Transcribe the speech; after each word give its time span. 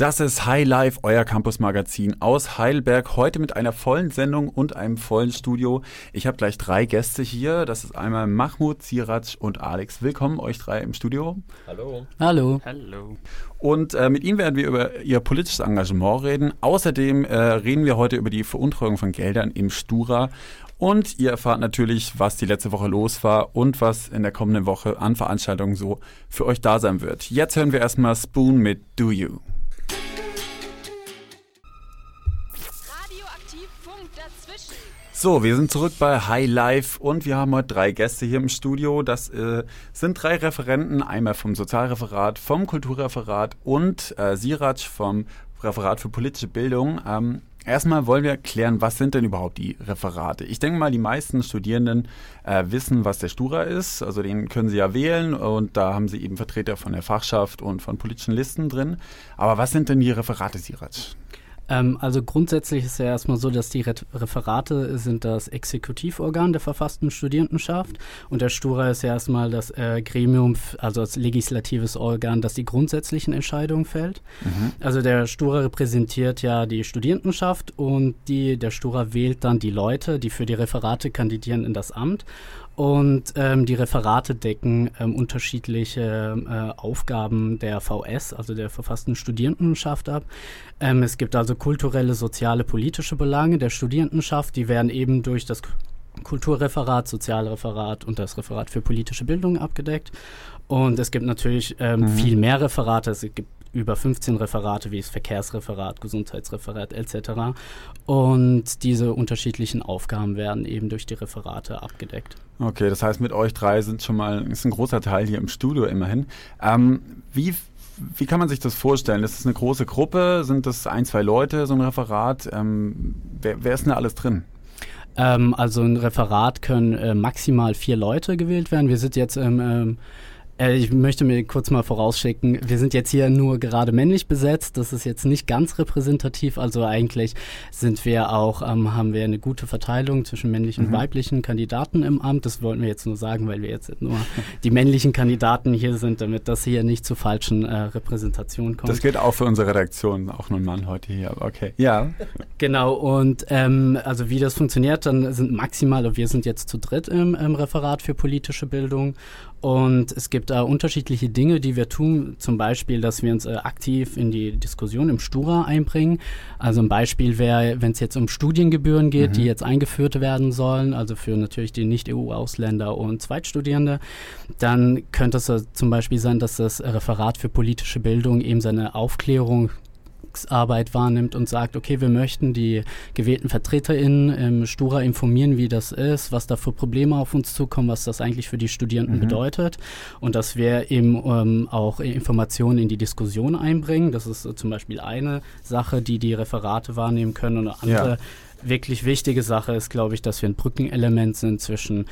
Das 0.00 0.18
ist 0.18 0.46
High 0.46 0.66
Life, 0.66 1.00
euer 1.02 1.26
Campus-Magazin 1.26 2.22
aus 2.22 2.56
Heidelberg. 2.56 3.16
Heute 3.16 3.38
mit 3.38 3.54
einer 3.54 3.70
vollen 3.74 4.10
Sendung 4.10 4.48
und 4.48 4.74
einem 4.74 4.96
vollen 4.96 5.30
Studio. 5.30 5.82
Ich 6.14 6.26
habe 6.26 6.38
gleich 6.38 6.56
drei 6.56 6.86
Gäste 6.86 7.22
hier. 7.22 7.66
Das 7.66 7.84
ist 7.84 7.94
einmal 7.94 8.26
Mahmoud, 8.26 8.82
Siraj 8.82 9.36
und 9.38 9.60
Alex. 9.60 10.00
Willkommen, 10.00 10.40
euch 10.40 10.56
drei 10.56 10.80
im 10.80 10.94
Studio. 10.94 11.36
Hallo. 11.66 12.06
Hallo. 12.18 12.62
Hallo. 12.64 13.18
Und 13.58 13.92
äh, 13.92 14.08
mit 14.08 14.24
ihnen 14.24 14.38
werden 14.38 14.56
wir 14.56 14.66
über 14.66 15.00
ihr 15.02 15.20
politisches 15.20 15.60
Engagement 15.60 16.22
reden. 16.22 16.54
Außerdem 16.62 17.26
äh, 17.26 17.36
reden 17.36 17.84
wir 17.84 17.98
heute 17.98 18.16
über 18.16 18.30
die 18.30 18.42
Veruntreuung 18.44 18.96
von 18.96 19.12
Geldern 19.12 19.50
im 19.50 19.68
Stura. 19.68 20.30
Und 20.78 21.18
ihr 21.18 21.32
erfahrt 21.32 21.60
natürlich, 21.60 22.14
was 22.16 22.38
die 22.38 22.46
letzte 22.46 22.72
Woche 22.72 22.88
los 22.88 23.22
war 23.22 23.54
und 23.54 23.82
was 23.82 24.08
in 24.08 24.22
der 24.22 24.32
kommenden 24.32 24.64
Woche 24.64 24.98
an 24.98 25.14
Veranstaltungen 25.14 25.74
so 25.74 26.00
für 26.30 26.46
euch 26.46 26.62
da 26.62 26.78
sein 26.78 27.02
wird. 27.02 27.30
Jetzt 27.30 27.56
hören 27.56 27.72
wir 27.72 27.80
erstmal 27.80 28.16
Spoon 28.16 28.56
mit 28.56 28.80
Do 28.96 29.10
You. 29.10 29.40
So, 35.22 35.42
wir 35.42 35.54
sind 35.54 35.70
zurück 35.70 35.92
bei 35.98 36.18
High 36.18 36.48
Life 36.48 36.98
und 36.98 37.26
wir 37.26 37.36
haben 37.36 37.54
heute 37.54 37.74
drei 37.74 37.92
Gäste 37.92 38.24
hier 38.24 38.38
im 38.38 38.48
Studio. 38.48 39.02
Das 39.02 39.28
äh, 39.28 39.64
sind 39.92 40.14
drei 40.14 40.36
Referenten, 40.36 41.02
einmal 41.02 41.34
vom 41.34 41.54
Sozialreferat, 41.54 42.38
vom 42.38 42.66
Kulturreferat 42.66 43.54
und 43.62 44.14
äh, 44.18 44.34
Siraj 44.38 44.88
vom 44.88 45.26
Referat 45.62 46.00
für 46.00 46.08
politische 46.08 46.46
Bildung. 46.46 47.02
Ähm, 47.06 47.42
erstmal 47.66 48.06
wollen 48.06 48.24
wir 48.24 48.38
klären, 48.38 48.80
was 48.80 48.96
sind 48.96 49.12
denn 49.12 49.26
überhaupt 49.26 49.58
die 49.58 49.76
Referate? 49.86 50.44
Ich 50.44 50.58
denke 50.58 50.78
mal, 50.78 50.90
die 50.90 50.96
meisten 50.96 51.42
Studierenden 51.42 52.08
äh, 52.44 52.64
wissen, 52.68 53.04
was 53.04 53.18
der 53.18 53.28
Stura 53.28 53.64
ist. 53.64 54.02
Also 54.02 54.22
den 54.22 54.48
können 54.48 54.70
sie 54.70 54.78
ja 54.78 54.94
wählen 54.94 55.34
und 55.34 55.76
da 55.76 55.92
haben 55.92 56.08
sie 56.08 56.24
eben 56.24 56.38
Vertreter 56.38 56.78
von 56.78 56.94
der 56.94 57.02
Fachschaft 57.02 57.60
und 57.60 57.82
von 57.82 57.98
politischen 57.98 58.32
Listen 58.32 58.70
drin. 58.70 58.96
Aber 59.36 59.58
was 59.58 59.70
sind 59.70 59.90
denn 59.90 60.00
die 60.00 60.12
Referate, 60.12 60.56
Siraj? 60.56 61.14
Ähm, 61.70 61.96
also 62.00 62.22
grundsätzlich 62.22 62.84
ist 62.84 62.98
ja 62.98 63.06
erstmal 63.06 63.36
so, 63.36 63.48
dass 63.48 63.70
die 63.70 63.80
Re 63.80 63.94
Referate 64.12 64.98
sind 64.98 65.24
das 65.24 65.48
Exekutivorgan 65.48 66.52
der 66.52 66.60
verfassten 66.60 67.10
Studierendenschaft 67.10 67.98
und 68.28 68.42
der 68.42 68.48
Stura 68.48 68.90
ist 68.90 69.02
ja 69.02 69.14
erstmal 69.14 69.50
das 69.50 69.70
äh, 69.70 70.02
Gremium, 70.02 70.56
also 70.78 71.00
das 71.00 71.16
legislatives 71.16 71.96
Organ, 71.96 72.42
das 72.42 72.54
die 72.54 72.64
grundsätzlichen 72.64 73.32
Entscheidungen 73.32 73.84
fällt. 73.84 74.20
Mhm. 74.44 74.72
Also 74.80 75.00
der 75.00 75.26
Stura 75.26 75.60
repräsentiert 75.60 76.42
ja 76.42 76.66
die 76.66 76.84
Studierendenschaft 76.84 77.78
und 77.78 78.16
die, 78.28 78.56
der 78.58 78.72
Stura 78.72 79.14
wählt 79.14 79.44
dann 79.44 79.60
die 79.60 79.70
Leute, 79.70 80.18
die 80.18 80.30
für 80.30 80.46
die 80.46 80.54
Referate 80.54 81.10
kandidieren 81.10 81.64
in 81.64 81.72
das 81.72 81.92
Amt 81.92 82.24
und 82.76 83.34
ähm, 83.36 83.66
die 83.66 83.74
Referate 83.74 84.34
decken 84.34 84.90
ähm, 84.98 85.14
unterschiedliche 85.14 86.36
äh, 86.48 86.80
Aufgaben 86.80 87.58
der 87.58 87.80
VS, 87.80 88.32
also 88.32 88.54
der 88.54 88.70
verfassten 88.70 89.14
Studierendenschaft 89.14 90.08
ab. 90.08 90.24
Ähm, 90.80 91.02
es 91.02 91.18
gibt 91.18 91.36
also 91.36 91.54
kulturelle, 91.54 92.14
soziale, 92.14 92.64
politische 92.64 93.16
Belange 93.16 93.58
der 93.58 93.70
Studierendenschaft, 93.70 94.56
die 94.56 94.68
werden 94.68 94.90
eben 94.90 95.22
durch 95.22 95.44
das 95.44 95.62
Kulturreferat, 96.22 97.08
Sozialreferat 97.08 98.04
und 98.04 98.18
das 98.18 98.36
Referat 98.36 98.70
für 98.70 98.80
politische 98.80 99.24
Bildung 99.24 99.58
abgedeckt. 99.58 100.12
Und 100.66 100.98
es 100.98 101.10
gibt 101.10 101.26
natürlich 101.26 101.76
ähm, 101.80 102.00
mhm. 102.00 102.08
viel 102.08 102.36
mehr 102.36 102.60
Referate. 102.60 103.10
Es 103.10 103.20
gibt 103.20 103.48
über 103.72 103.96
15 103.96 104.36
Referate 104.36 104.90
wie 104.90 104.98
das 104.98 105.08
Verkehrsreferat, 105.08 106.00
Gesundheitsreferat 106.00 106.92
etc. 106.92 107.30
Und 108.06 108.82
diese 108.82 109.12
unterschiedlichen 109.12 109.82
Aufgaben 109.82 110.36
werden 110.36 110.64
eben 110.64 110.88
durch 110.88 111.06
die 111.06 111.14
Referate 111.14 111.82
abgedeckt. 111.82 112.36
Okay, 112.58 112.90
das 112.90 113.02
heißt, 113.02 113.20
mit 113.20 113.32
euch 113.32 113.54
drei 113.54 113.80
sind 113.82 114.02
schon 114.02 114.16
mal 114.16 114.50
ist 114.50 114.64
ein 114.64 114.70
großer 114.70 115.00
Teil 115.00 115.26
hier 115.26 115.38
im 115.38 115.48
Studio 115.48 115.84
immerhin. 115.84 116.26
Ähm, 116.60 117.22
wie 117.32 117.54
wie 118.16 118.24
kann 118.24 118.38
man 118.40 118.48
sich 118.48 118.60
das 118.60 118.74
vorstellen? 118.74 119.22
Ist 119.22 119.38
das 119.38 119.46
eine 119.46 119.54
große 119.54 119.84
Gruppe? 119.84 120.42
Sind 120.44 120.64
das 120.64 120.86
ein, 120.86 121.04
zwei 121.04 121.20
Leute, 121.22 121.66
so 121.66 121.74
ein 121.74 121.82
Referat? 121.82 122.48
Ähm, 122.50 123.14
wer, 123.40 123.62
wer 123.62 123.74
ist 123.74 123.84
denn 123.84 123.90
da 123.90 123.96
alles 123.96 124.14
drin? 124.14 124.44
Ähm, 125.16 125.54
also 125.54 125.82
ein 125.82 125.96
Referat 125.96 126.62
können 126.62 126.94
äh, 126.94 127.14
maximal 127.14 127.74
vier 127.74 127.96
Leute 127.96 128.36
gewählt 128.36 128.70
werden. 128.70 128.88
Wir 128.88 128.96
sind 128.96 129.16
jetzt 129.16 129.36
im 129.36 129.60
ähm, 129.60 129.90
äh, 129.90 129.96
ich 130.68 130.92
möchte 130.92 131.24
mir 131.24 131.42
kurz 131.44 131.70
mal 131.70 131.82
vorausschicken, 131.82 132.60
wir 132.66 132.76
sind 132.76 132.92
jetzt 132.92 133.10
hier 133.10 133.30
nur 133.30 133.58
gerade 133.58 133.92
männlich 133.92 134.26
besetzt. 134.26 134.76
Das 134.76 134.92
ist 134.92 135.04
jetzt 135.04 135.24
nicht 135.24 135.46
ganz 135.46 135.78
repräsentativ. 135.78 136.58
Also 136.58 136.84
eigentlich 136.84 137.34
sind 137.70 138.04
wir 138.04 138.30
auch, 138.30 138.60
ähm, 138.60 138.94
haben 138.94 139.14
wir 139.14 139.24
eine 139.24 139.38
gute 139.38 139.66
Verteilung 139.66 140.26
zwischen 140.26 140.50
männlichen 140.50 140.86
mhm. 140.86 140.92
und 140.92 140.98
weiblichen 141.00 141.40
Kandidaten 141.40 142.02
im 142.02 142.20
Amt. 142.20 142.44
Das 142.44 142.60
wollten 142.60 142.82
wir 142.82 142.88
jetzt 142.88 143.06
nur 143.06 143.16
sagen, 143.16 143.48
weil 143.48 143.62
wir 143.62 143.70
jetzt 143.70 143.90
nur 144.02 144.18
die 144.62 144.70
männlichen 144.70 145.12
Kandidaten 145.12 145.72
hier 145.72 145.96
sind, 145.96 146.20
damit 146.20 146.46
das 146.46 146.62
hier 146.62 146.84
nicht 146.84 147.06
zu 147.06 147.14
falschen 147.14 147.64
äh, 147.64 147.74
Repräsentationen 147.74 148.76
kommt. 148.76 148.90
Das 148.90 149.00
gilt 149.00 149.16
auch 149.16 149.32
für 149.32 149.46
unsere 149.46 149.68
Redaktion, 149.68 150.28
auch 150.28 150.50
nur 150.50 150.60
ein 150.60 150.64
Mann 150.64 150.86
heute 150.86 151.12
hier. 151.12 151.36
Okay, 151.40 151.72
ja. 151.78 152.10
Genau, 152.58 152.92
und 152.92 153.46
ähm, 153.48 153.98
also 154.04 154.28
wie 154.28 154.38
das 154.38 154.54
funktioniert, 154.54 155.06
dann 155.06 155.32
sind 155.32 155.52
maximal, 155.52 156.18
wir 156.18 156.28
sind 156.28 156.44
jetzt 156.44 156.68
zu 156.68 156.76
dritt 156.76 157.08
im, 157.08 157.34
im 157.34 157.54
Referat 157.54 158.02
für 158.02 158.12
politische 158.12 158.66
Bildung 158.66 159.14
und 159.60 160.12
es 160.12 160.30
gibt 160.30 160.50
äh, 160.50 160.60
unterschiedliche 160.60 161.28
Dinge, 161.28 161.60
die 161.60 161.76
wir 161.76 161.88
tun. 161.88 162.36
Zum 162.38 162.56
Beispiel, 162.56 163.00
dass 163.00 163.22
wir 163.22 163.32
uns 163.32 163.44
äh, 163.44 163.56
aktiv 163.56 164.16
in 164.16 164.30
die 164.30 164.52
Diskussion 164.52 165.10
im 165.10 165.18
Stura 165.18 165.64
einbringen. 165.64 166.18
Also 166.58 166.80
ein 166.80 166.88
Beispiel 166.88 167.36
wäre, 167.38 167.82
wenn 167.82 167.92
es 167.92 168.00
jetzt 168.00 168.16
um 168.16 168.28
Studiengebühren 168.28 169.10
geht, 169.10 169.30
mhm. 169.30 169.34
die 169.34 169.44
jetzt 169.44 169.62
eingeführt 169.62 170.20
werden 170.20 170.52
sollen, 170.52 170.94
also 170.94 171.14
für 171.14 171.36
natürlich 171.36 171.72
die 171.72 171.84
Nicht-EU-Ausländer 171.84 172.96
und 172.96 173.20
Zweitstudierende, 173.20 174.00
dann 174.58 175.02
könnte 175.12 175.36
es 175.36 175.48
äh, 175.50 175.60
zum 175.74 175.90
Beispiel 175.90 176.18
sein, 176.18 176.38
dass 176.38 176.56
das 176.56 176.82
Referat 176.82 177.36
für 177.36 177.50
politische 177.50 178.00
Bildung 178.00 178.40
eben 178.40 178.62
seine 178.62 178.94
Aufklärung 178.94 179.70
Auftragsarbeit 180.30 180.94
wahrnimmt 180.94 181.34
und 181.34 181.48
sagt, 181.48 181.76
okay, 181.76 182.00
wir 182.00 182.08
möchten 182.08 182.52
die 182.52 182.82
gewählten 183.14 183.48
VertreterInnen 183.48 184.30
im 184.30 184.66
Stura 184.66 185.02
informieren, 185.02 185.56
wie 185.56 185.68
das 185.68 185.92
ist, 185.92 186.32
was 186.32 186.46
da 186.46 186.56
für 186.56 186.72
Probleme 186.72 187.16
auf 187.16 187.34
uns 187.34 187.54
zukommen, 187.54 187.88
was 187.88 188.04
das 188.04 188.20
eigentlich 188.20 188.48
für 188.48 188.58
die 188.58 188.68
Studierenden 188.68 189.16
mhm. 189.16 189.20
bedeutet 189.20 189.78
und 190.20 190.34
dass 190.34 190.56
wir 190.56 190.90
eben 190.90 191.16
ähm, 191.24 191.68
auch 191.70 192.00
Informationen 192.00 192.78
in 192.78 192.88
die 192.88 192.96
Diskussion 192.96 193.56
einbringen. 193.56 194.12
Das 194.12 194.26
ist 194.26 194.44
äh, 194.44 194.54
zum 194.54 194.70
Beispiel 194.70 195.00
eine 195.00 195.42
Sache, 195.62 196.02
die 196.02 196.18
die 196.18 196.34
Referate 196.34 196.96
wahrnehmen 196.96 197.34
können 197.34 197.58
und 197.58 197.68
eine 197.68 197.82
andere 197.82 198.10
ja. 198.10 198.68
wirklich 198.68 199.04
wichtige 199.04 199.42
Sache 199.42 199.74
ist, 199.74 199.90
glaube 199.90 200.14
ich, 200.14 200.22
dass 200.22 200.42
wir 200.42 200.48
ein 200.48 200.54
Brückenelement 200.54 201.36
sind 201.36 201.60
zwischen 201.60 202.06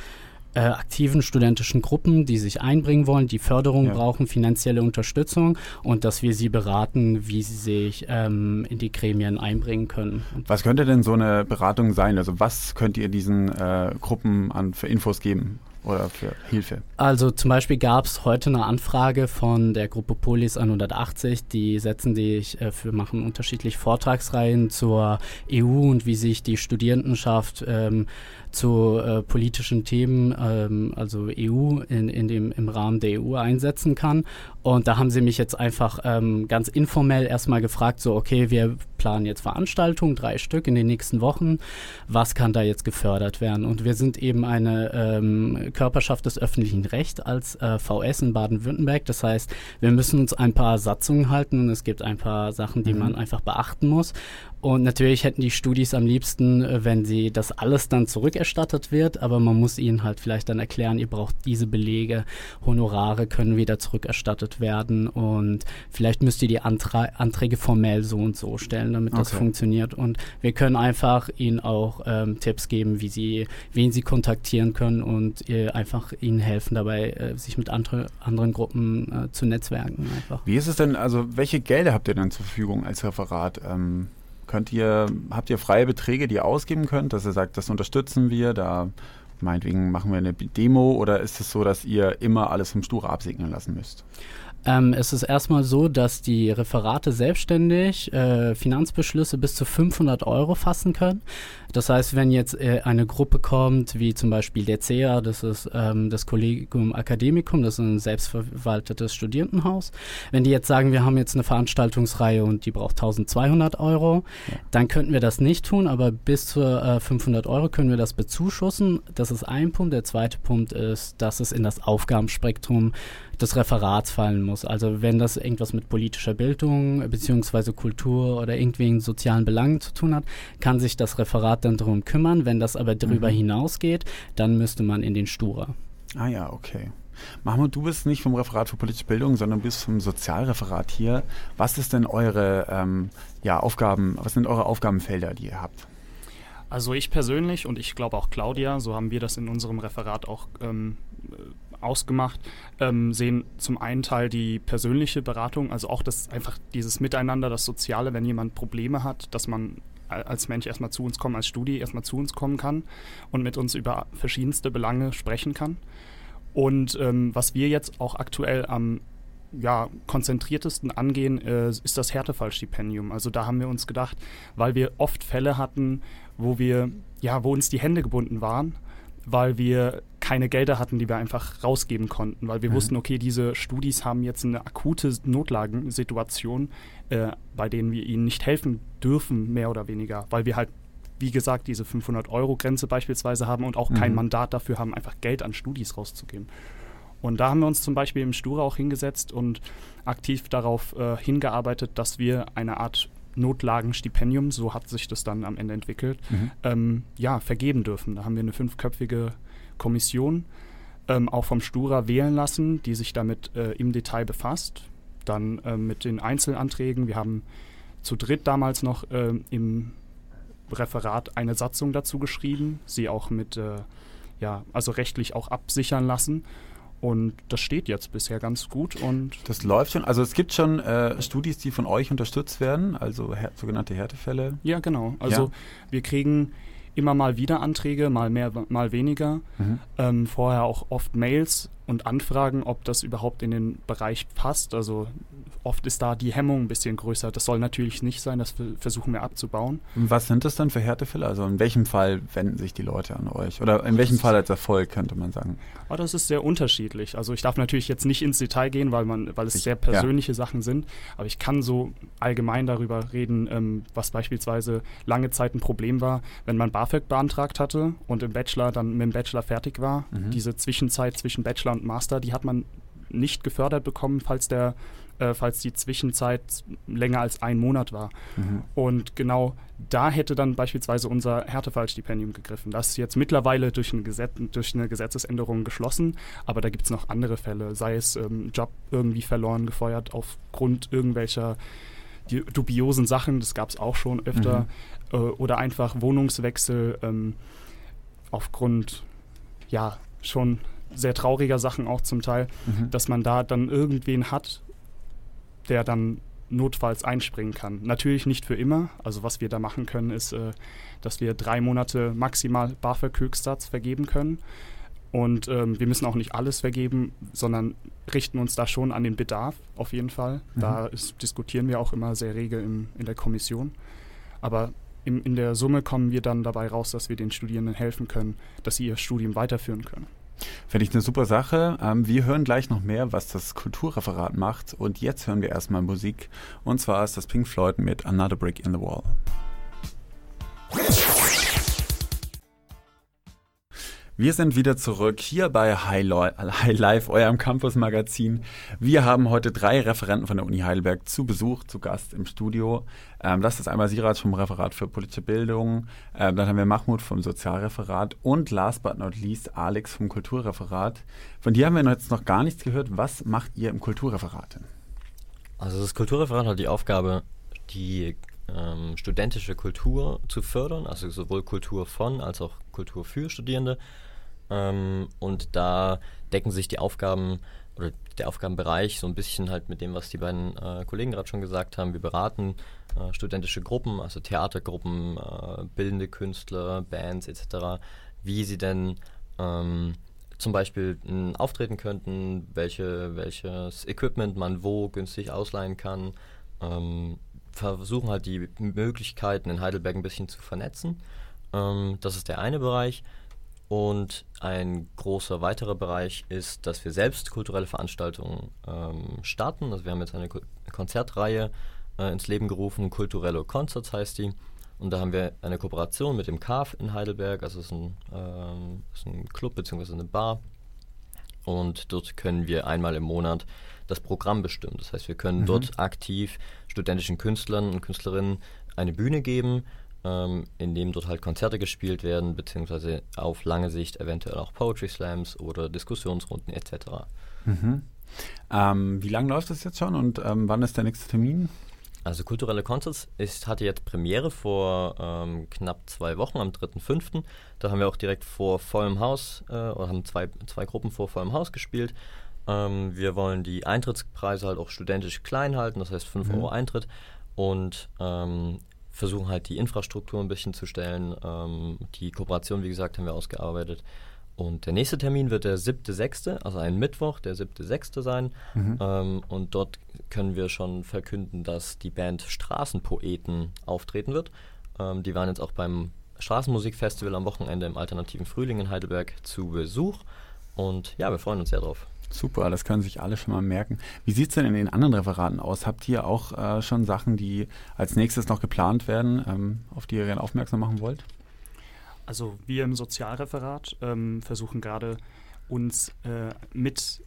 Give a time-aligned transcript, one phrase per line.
[0.53, 3.93] äh, aktiven studentischen Gruppen, die sich einbringen wollen, die Förderung ja.
[3.93, 9.37] brauchen, finanzielle Unterstützung und dass wir sie beraten, wie sie sich ähm, in die Gremien
[9.37, 10.23] einbringen können.
[10.47, 12.17] Was könnte denn so eine Beratung sein?
[12.17, 15.59] Also was könnt ihr diesen äh, Gruppen an für Infos geben?
[15.83, 16.81] oder für Hilfe?
[16.97, 22.15] Also zum Beispiel gab es heute eine Anfrage von der Gruppe Polis 180, die setzen
[22.15, 25.19] sich äh, für machen unterschiedlich Vortragsreihen zur
[25.51, 28.07] EU und wie sich die Studierendenschaft ähm,
[28.51, 33.95] zu äh, politischen Themen, ähm, also EU in, in dem, im Rahmen der EU einsetzen
[33.95, 34.25] kann.
[34.61, 38.75] Und da haben sie mich jetzt einfach ähm, ganz informell erstmal gefragt, so okay, wir
[38.97, 41.59] planen jetzt Veranstaltungen, drei Stück in den nächsten Wochen.
[42.07, 43.65] Was kann da jetzt gefördert werden?
[43.65, 49.05] Und wir sind eben eine ähm, Körperschaft des öffentlichen Rechts als äh, VS in Baden-Württemberg.
[49.05, 52.83] Das heißt, wir müssen uns ein paar Satzungen halten und es gibt ein paar Sachen,
[52.83, 52.99] die mhm.
[52.99, 54.13] man einfach beachten muss.
[54.61, 59.21] Und natürlich hätten die Studis am liebsten, äh, wenn sie das alles dann zurückerstattet wird,
[59.21, 62.25] aber man muss ihnen halt vielleicht dann erklären, ihr braucht diese Belege,
[62.65, 68.35] Honorare können wieder zurückerstattet werden und vielleicht müsst ihr die Antra Anträge formell so und
[68.35, 69.21] so stellen, damit okay.
[69.21, 69.93] das funktioniert.
[69.93, 75.01] Und wir können einfach ihnen auch ähm, Tipps geben, wie sie, wen sie kontaktieren können
[75.01, 80.09] und äh, einfach ihnen helfen dabei, äh, sich mit andre, anderen Gruppen äh, zu netzwerken.
[80.15, 80.41] Einfach.
[80.45, 83.61] Wie ist es denn, also welche Gelder habt ihr denn zur Verfügung als Referat?
[83.65, 84.07] Ähm
[84.49, 88.31] Könnt ihr, habt ihr freie Beträge, die ihr ausgeben könnt, dass ihr sagt, das unterstützen
[88.31, 88.89] wir, da
[89.41, 93.09] meinetwegen machen wir eine Demo oder ist es so, dass ihr immer alles vom Stura
[93.09, 94.03] absegnen lassen müsst?
[94.65, 100.55] Ähm, es ist erstmal so, dass die Referate selbstständig äh, Finanzbeschlüsse bis zu 500 Euro
[100.55, 101.21] fassen können.
[101.71, 105.69] Das heißt, wenn jetzt äh, eine Gruppe kommt, wie zum Beispiel der CEA, das ist
[105.73, 109.91] ähm, das Collegium Academicum, das ist ein selbstverwaltetes Studierendenhaus,
[110.31, 114.57] wenn die jetzt sagen, wir haben jetzt eine Veranstaltungsreihe und die braucht 1200 Euro, ja.
[114.71, 118.13] dann könnten wir das nicht tun, aber bis zu äh, 500 Euro können wir das
[118.13, 119.01] bezuschussen.
[119.13, 119.93] Das ist ein Punkt.
[119.93, 122.93] Der zweite Punkt ist, dass es in das Aufgabenspektrum
[123.41, 124.65] des Referats fallen muss.
[124.65, 127.71] Also wenn das irgendwas mit politischer Bildung bzw.
[127.73, 130.23] Kultur oder irgendwelchen sozialen Belangen zu tun hat,
[130.59, 132.45] kann sich das Referat dann darum kümmern.
[132.45, 133.35] Wenn das aber darüber mhm.
[133.35, 134.05] hinausgeht,
[134.35, 135.75] dann müsste man in den Stura.
[136.15, 136.91] Ah ja, okay.
[137.43, 141.23] Mahmoud, du bist nicht vom Referat für politische Bildung, sondern bist vom Sozialreferat hier.
[141.57, 143.09] Was ist denn eure ähm,
[143.43, 145.87] ja, Aufgaben, was sind eure Aufgabenfelder, die ihr habt?
[146.69, 150.27] Also ich persönlich und ich glaube auch Claudia, so haben wir das in unserem Referat
[150.27, 150.97] auch ähm,
[151.81, 152.39] ausgemacht,
[152.79, 157.65] ähm, sehen zum einen Teil die persönliche Beratung, also auch das einfach dieses Miteinander, das
[157.65, 161.77] Soziale, wenn jemand Probleme hat, dass man als Mensch erstmal zu uns kommen, als Studi
[161.77, 162.83] erstmal zu uns kommen kann
[163.31, 165.77] und mit uns über verschiedenste Belange sprechen kann.
[166.53, 169.01] Und ähm, was wir jetzt auch aktuell am
[169.51, 173.11] ja, konzentriertesten angehen, äh, ist das Härtefallstipendium.
[173.11, 174.17] Also da haben wir uns gedacht,
[174.55, 176.01] weil wir oft Fälle hatten,
[176.37, 176.89] wo wir,
[177.21, 178.75] ja, wo uns die Hände gebunden waren
[179.31, 182.75] weil wir keine Gelder hatten, die wir einfach rausgeben konnten, weil wir mhm.
[182.75, 186.69] wussten, okay, diese Studis haben jetzt eine akute Notlagensituation,
[187.09, 190.69] äh, bei denen wir ihnen nicht helfen dürfen, mehr oder weniger, weil wir halt,
[191.17, 193.95] wie gesagt, diese 500-Euro-Grenze beispielsweise haben und auch mhm.
[193.95, 196.45] kein Mandat dafür haben, einfach Geld an Studis rauszugeben.
[197.23, 199.61] Und da haben wir uns zum Beispiel im Stura auch hingesetzt und
[200.05, 205.57] aktiv darauf äh, hingearbeitet, dass wir eine Art Notlagenstipendium, so hat sich das dann am
[205.57, 206.51] Ende entwickelt, mhm.
[206.61, 208.13] ähm, ja, vergeben dürfen.
[208.13, 209.33] Da haben wir eine fünfköpfige
[209.79, 210.45] Kommission,
[211.07, 214.83] ähm, auch vom Stura wählen lassen, die sich damit äh, im Detail befasst.
[215.25, 217.07] Dann äh, mit den Einzelanträgen.
[217.07, 217.41] Wir haben
[218.03, 219.91] zu dritt damals noch äh, im
[220.71, 223.77] Referat eine Satzung dazu geschrieben, sie auch mit, äh,
[224.39, 226.45] ja, also rechtlich auch absichern lassen.
[227.01, 230.03] Und das steht jetzt bisher ganz gut und das läuft schon.
[230.03, 234.57] Also es gibt schon äh, Studis, die von euch unterstützt werden, also her sogenannte Härtefälle.
[234.63, 235.15] Ja, genau.
[235.19, 235.51] Also ja.
[235.91, 236.51] wir kriegen
[236.95, 239.41] immer mal wieder Anträge, mal mehr, mal weniger.
[239.57, 239.79] Mhm.
[239.97, 244.75] Ähm, vorher auch oft Mails und Anfragen, ob das überhaupt in den Bereich passt.
[244.75, 245.07] Also
[245.63, 247.31] oft ist da die Hemmung ein bisschen größer.
[247.31, 249.79] Das soll natürlich nicht sein, das versuchen wir abzubauen.
[249.95, 251.25] Was sind das dann für Härtefälle?
[251.25, 253.61] Also in welchem Fall wenden sich die Leute an euch?
[253.61, 255.57] Oder in welchem Fall als Erfolg, könnte man sagen?
[255.89, 257.17] Oh, das ist sehr unterschiedlich.
[257.17, 260.31] Also ich darf natürlich jetzt nicht ins Detail gehen, weil, man, weil es sehr persönliche
[260.31, 260.35] ja.
[260.35, 260.85] Sachen sind.
[261.17, 266.21] Aber ich kann so allgemein darüber reden, ähm, was beispielsweise lange Zeit ein Problem war,
[266.45, 270.05] wenn man BAföG beantragt hatte und im Bachelor dann mit dem Bachelor fertig war.
[270.11, 270.29] Mhm.
[270.29, 272.65] Diese Zwischenzeit zwischen Bachelor und Master, die hat man
[273.09, 274.75] nicht gefördert bekommen, falls der
[275.19, 278.09] äh, falls die Zwischenzeit länger als ein Monat war.
[278.37, 278.63] Mhm.
[278.73, 279.55] Und genau
[279.89, 282.71] da hätte dann beispielsweise unser Härtefallstipendium gegriffen.
[282.71, 286.89] Das ist jetzt mittlerweile durch, ein Gesetz, durch eine Gesetzesänderung geschlossen, aber da gibt es
[286.89, 291.57] noch andere Fälle, sei es ähm, Job irgendwie verloren, gefeuert aufgrund irgendwelcher
[292.53, 294.67] dubiosen Sachen, das gab es auch schon öfter,
[295.11, 295.17] mhm.
[295.17, 297.33] äh, oder einfach Wohnungswechsel ähm,
[298.31, 299.03] aufgrund,
[299.69, 300.59] ja, schon
[300.93, 302.89] sehr trauriger Sachen auch zum Teil, mhm.
[302.89, 304.61] dass man da dann irgendwen hat,
[305.69, 307.79] der dann notfalls einspringen kann.
[307.83, 308.89] Natürlich nicht für immer.
[309.03, 310.51] Also was wir da machen können, ist, äh,
[311.01, 314.39] dass wir drei Monate maximal BAföG-Höchstsatz vergeben können.
[315.11, 317.75] Und ähm, wir müssen auch nicht alles vergeben, sondern
[318.13, 320.41] richten uns da schon an den Bedarf auf jeden Fall.
[320.55, 320.61] Mhm.
[320.61, 323.71] Da ist, diskutieren wir auch immer sehr rege im, in der Kommission.
[324.41, 324.71] Aber
[325.05, 328.35] im, in der Summe kommen wir dann dabei raus, dass wir den Studierenden helfen können,
[328.63, 330.07] dass sie ihr Studium weiterführen können.
[330.67, 331.77] Finde ich eine super Sache.
[331.81, 334.73] Ähm, wir hören gleich noch mehr, was das Kulturreferat macht.
[334.73, 336.29] Und jetzt hören wir erstmal Musik.
[336.63, 339.03] Und zwar ist das Pink Floyd mit Another Brick in the Wall.
[344.19, 348.43] Wir sind wieder zurück hier bei High, Life, eurem Campus-Magazin.
[348.77, 352.85] Wir haben heute drei Referenten von der Uni Heidelberg zu Besuch, zu Gast im Studio.
[353.23, 357.01] Ähm, das ist einmal Sirat vom Referat für politische Bildung, ähm, dann haben wir Mahmoud
[357.01, 361.01] vom Sozialreferat und last but not least Alex vom Kulturreferat.
[361.39, 362.89] Von dir haben wir jetzt noch gar nichts gehört.
[362.97, 364.59] Was macht ihr im Kulturreferat?
[365.57, 367.23] Also das Kulturreferat hat die Aufgabe,
[367.69, 368.17] die
[368.53, 373.77] ähm, studentische Kultur zu fördern, also sowohl Kultur von als auch Kultur für Studierende
[374.49, 375.99] ähm, und da
[376.31, 377.39] decken sich die Aufgaben
[377.75, 381.27] oder der Aufgabenbereich so ein bisschen halt mit dem, was die beiden äh, Kollegen gerade
[381.27, 381.93] schon gesagt haben.
[381.93, 382.55] Wir beraten
[382.95, 387.81] äh, studentische Gruppen, also Theatergruppen, äh, bildende Künstler, Bands etc.,
[388.23, 388.97] wie sie denn
[389.37, 389.93] ähm,
[390.37, 396.13] zum Beispiel m, auftreten könnten, welche, welches Equipment man wo günstig ausleihen kann.
[396.61, 397.19] Ähm,
[397.51, 401.01] versuchen halt die Möglichkeiten in Heidelberg ein bisschen zu vernetzen.
[401.53, 403.03] Ähm, das ist der eine Bereich.
[403.69, 409.71] Und ein großer weiterer Bereich ist, dass wir selbst kulturelle Veranstaltungen ähm, starten.
[409.71, 410.39] Also wir haben jetzt eine Ko
[410.71, 411.51] Konzertreihe
[411.99, 414.33] äh, ins Leben gerufen, Kulturelle Concerts heißt die.
[414.79, 417.97] Und da haben wir eine Kooperation mit dem CAF in Heidelberg, also es ist ein,
[418.13, 419.93] ähm, ist ein Club bzw.
[419.93, 420.41] eine Bar.
[421.45, 423.45] Und dort können wir einmal im Monat
[423.87, 424.77] das Programm bestimmen.
[424.77, 425.45] Das heißt, wir können mhm.
[425.45, 428.39] dort aktiv studentischen Künstlern und Künstlerinnen
[428.75, 429.63] eine Bühne geben,
[430.03, 434.87] ähm, in dem dort halt Konzerte gespielt werden, beziehungsweise auf lange Sicht eventuell auch Poetry
[434.87, 436.73] Slams oder Diskussionsrunden etc.
[437.45, 437.83] Mhm.
[438.49, 441.49] Ähm, wie lange läuft das jetzt schon und ähm, wann ist der nächste Termin?
[442.03, 447.23] Also kulturelle Concerts ist, hatte jetzt Premiere vor ähm, knapp zwei Wochen, am 3.5.
[447.59, 451.09] Da haben wir auch direkt vor vollem Haus, äh, oder haben zwei, zwei Gruppen vor
[451.09, 451.93] vollem Haus gespielt.
[452.47, 456.35] Ähm, wir wollen die Eintrittspreise halt auch studentisch klein halten, das heißt 5 mhm.
[456.35, 456.87] Euro Eintritt.
[457.35, 458.59] Und ähm,
[458.99, 461.15] versuchen halt die Infrastruktur ein bisschen zu stellen.
[461.23, 463.83] Ähm, die Kooperation, wie gesagt, haben wir ausgearbeitet.
[464.35, 468.01] Und der nächste Termin wird der 7.6., also ein Mittwoch, der 7.6.
[468.01, 468.31] sein.
[468.53, 468.77] Mhm.
[468.79, 469.79] Ähm, und dort
[470.09, 474.31] können wir schon verkünden, dass die Band Straßenpoeten auftreten wird.
[474.79, 479.47] Ähm, die waren jetzt auch beim Straßenmusikfestival am Wochenende im Alternativen Frühling in Heidelberg zu
[479.47, 479.99] Besuch.
[480.55, 481.87] Und ja, wir freuen uns sehr drauf.
[482.09, 483.77] Super, das können sich alle schon mal merken.
[484.03, 485.67] Wie sieht es denn in den anderen Referaten aus?
[485.67, 487.47] Habt ihr auch äh, schon Sachen, die
[487.77, 491.03] als nächstes noch geplant werden, ähm, auf die ihr gerne aufmerksam machen wollt?
[492.05, 494.97] Also wir im Sozialreferat ähm, versuchen gerade
[495.47, 497.03] uns äh, mit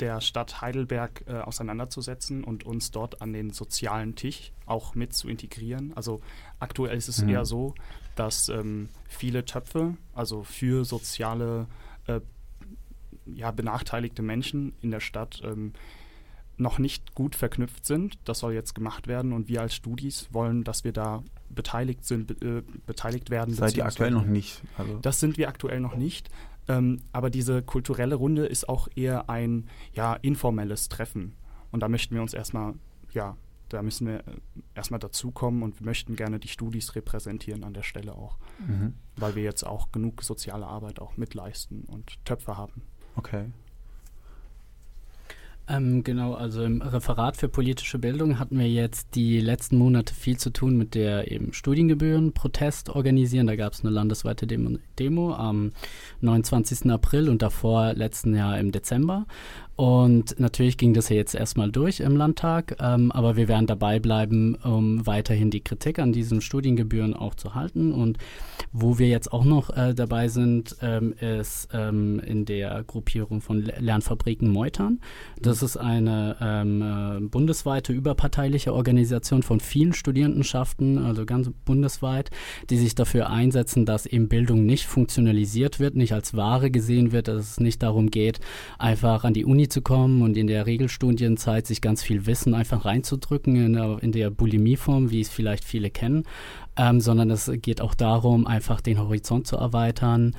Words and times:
der 0.00 0.20
Stadt 0.20 0.60
Heidelberg 0.60 1.24
äh, 1.26 1.34
auseinanderzusetzen 1.34 2.44
und 2.44 2.64
uns 2.64 2.90
dort 2.90 3.22
an 3.22 3.32
den 3.32 3.50
sozialen 3.50 4.16
Tisch 4.16 4.52
auch 4.66 4.94
mit 4.94 5.14
zu 5.14 5.28
integrieren. 5.28 5.92
Also 5.94 6.20
aktuell 6.58 6.96
ist 6.96 7.08
es 7.08 7.22
mhm. 7.22 7.30
eher 7.30 7.44
so, 7.44 7.74
dass 8.16 8.48
ähm, 8.48 8.88
viele 9.08 9.44
Töpfe, 9.44 9.96
also 10.12 10.42
für 10.42 10.84
soziale 10.84 11.66
äh, 12.06 12.20
ja, 13.26 13.50
benachteiligte 13.50 14.22
Menschen 14.22 14.74
in 14.80 14.90
der 14.90 15.00
Stadt 15.00 15.42
ähm, 15.44 15.72
noch 16.56 16.78
nicht 16.78 17.14
gut 17.14 17.34
verknüpft 17.34 17.84
sind. 17.84 18.18
Das 18.24 18.40
soll 18.40 18.52
jetzt 18.52 18.74
gemacht 18.74 19.08
werden 19.08 19.32
und 19.32 19.48
wir 19.48 19.60
als 19.60 19.74
Studis 19.74 20.28
wollen, 20.30 20.64
dass 20.64 20.84
wir 20.84 20.92
da 20.92 21.22
beteiligt 21.50 22.04
sind, 22.04 22.42
äh, 22.42 22.62
beteiligt 22.86 23.30
werden. 23.30 23.54
Seid 23.54 23.76
ihr 23.76 23.86
aktuell 23.86 24.10
noch 24.10 24.26
nicht? 24.26 24.62
Also 24.76 24.98
das 24.98 25.20
sind 25.20 25.36
wir 25.38 25.48
aktuell 25.48 25.80
noch 25.80 25.96
nicht. 25.96 26.28
Ähm, 26.68 27.00
aber 27.12 27.30
diese 27.30 27.62
kulturelle 27.62 28.14
Runde 28.14 28.46
ist 28.46 28.68
auch 28.68 28.88
eher 28.94 29.28
ein 29.28 29.68
ja, 29.92 30.14
informelles 30.14 30.88
Treffen. 30.88 31.34
Und 31.70 31.80
da 31.80 31.88
möchten 31.88 32.14
wir 32.14 32.22
uns 32.22 32.32
erstmal, 32.32 32.74
ja, 33.12 33.36
da 33.68 33.82
müssen 33.82 34.06
wir 34.06 34.20
äh, 34.20 34.22
erstmal 34.74 35.00
dazukommen 35.00 35.62
und 35.62 35.80
wir 35.80 35.84
möchten 35.84 36.16
gerne 36.16 36.38
die 36.38 36.48
Studis 36.48 36.94
repräsentieren 36.94 37.64
an 37.64 37.74
der 37.74 37.82
Stelle 37.82 38.14
auch. 38.14 38.38
Mhm. 38.66 38.94
Weil 39.16 39.34
wir 39.34 39.42
jetzt 39.42 39.64
auch 39.64 39.92
genug 39.92 40.22
soziale 40.22 40.66
Arbeit 40.66 41.00
auch 41.00 41.16
mitleisten 41.16 41.84
und 41.84 42.24
Töpfe 42.24 42.56
haben. 42.56 42.82
Okay. 43.18 43.46
Ähm, 45.66 46.04
genau, 46.04 46.34
also 46.34 46.62
im 46.62 46.82
Referat 46.82 47.38
für 47.38 47.48
politische 47.48 47.98
Bildung 47.98 48.38
hatten 48.38 48.58
wir 48.58 48.68
jetzt 48.68 49.14
die 49.14 49.40
letzten 49.40 49.78
Monate 49.78 50.12
viel 50.12 50.36
zu 50.36 50.50
tun 50.50 50.76
mit 50.76 50.94
der 50.94 51.32
eben 51.32 51.54
Studiengebühren-Protest 51.54 52.90
organisieren. 52.90 53.46
Da 53.46 53.56
gab 53.56 53.72
es 53.72 53.80
eine 53.80 53.90
landesweite 53.90 54.46
Demo, 54.46 54.78
Demo 54.98 55.32
am 55.32 55.72
29. 56.20 56.90
April 56.90 57.30
und 57.30 57.40
davor 57.40 57.94
letzten 57.94 58.34
Jahr 58.34 58.58
im 58.58 58.72
Dezember. 58.72 59.26
Und 59.76 60.38
natürlich 60.38 60.76
ging 60.76 60.94
das 60.94 61.08
ja 61.08 61.16
jetzt 61.16 61.34
erstmal 61.34 61.72
durch 61.72 61.98
im 61.98 62.16
Landtag, 62.16 62.76
ähm, 62.78 63.10
aber 63.10 63.36
wir 63.36 63.48
werden 63.48 63.66
dabei 63.66 63.98
bleiben, 63.98 64.54
um 64.62 65.04
weiterhin 65.04 65.50
die 65.50 65.62
Kritik 65.62 65.98
an 65.98 66.12
diesen 66.12 66.40
Studiengebühren 66.40 67.14
auch 67.14 67.34
zu 67.34 67.54
halten. 67.54 67.92
Und 67.92 68.18
wo 68.72 68.98
wir 68.98 69.08
jetzt 69.08 69.32
auch 69.32 69.44
noch 69.44 69.76
äh, 69.76 69.92
dabei 69.94 70.28
sind, 70.28 70.76
ähm, 70.80 71.14
ist 71.14 71.68
ähm, 71.72 72.20
in 72.20 72.44
der 72.44 72.84
Gruppierung 72.84 73.40
von 73.40 73.62
Lernfabriken 73.62 74.48
Meutern. 74.48 75.00
Das 75.40 75.53
ist 75.62 75.76
eine 75.76 76.36
ähm, 76.40 76.82
äh, 76.82 77.20
bundesweite 77.20 77.92
überparteiliche 77.92 78.74
Organisation 78.74 79.42
von 79.42 79.60
vielen 79.60 79.92
Studierendenschaften, 79.92 80.98
also 80.98 81.24
ganz 81.26 81.50
bundesweit, 81.64 82.30
die 82.70 82.76
sich 82.76 82.94
dafür 82.94 83.30
einsetzen, 83.30 83.86
dass 83.86 84.06
eben 84.06 84.28
Bildung 84.28 84.66
nicht 84.66 84.86
funktionalisiert 84.86 85.80
wird, 85.80 85.96
nicht 85.96 86.12
als 86.12 86.34
Ware 86.36 86.70
gesehen 86.70 87.12
wird, 87.12 87.28
dass 87.28 87.50
es 87.50 87.60
nicht 87.60 87.82
darum 87.82 88.10
geht, 88.10 88.40
einfach 88.78 89.24
an 89.24 89.34
die 89.34 89.44
Uni 89.44 89.54
Uni 89.54 89.68
zu 89.68 89.82
kommen 89.82 90.20
und 90.22 90.36
in 90.36 90.48
der 90.48 90.66
Regelstudienzeit 90.66 91.66
sich 91.66 91.80
ganz 91.80 92.02
viel 92.02 92.26
Wissen 92.26 92.54
einfach 92.54 92.84
reinzudrücken 92.84 93.54
in 93.54 93.72
der, 93.74 94.02
in 94.02 94.10
der 94.10 94.30
Bulimieform, 94.30 95.10
wie 95.10 95.20
es 95.20 95.28
vielleicht 95.28 95.64
viele 95.64 95.90
kennen, 95.90 96.24
ähm, 96.76 97.00
sondern 97.00 97.30
es 97.30 97.50
geht 97.62 97.80
auch 97.80 97.94
darum, 97.94 98.46
einfach 98.46 98.80
den 98.80 98.98
Horizont 98.98 99.46
zu 99.46 99.56
erweitern 99.56 100.34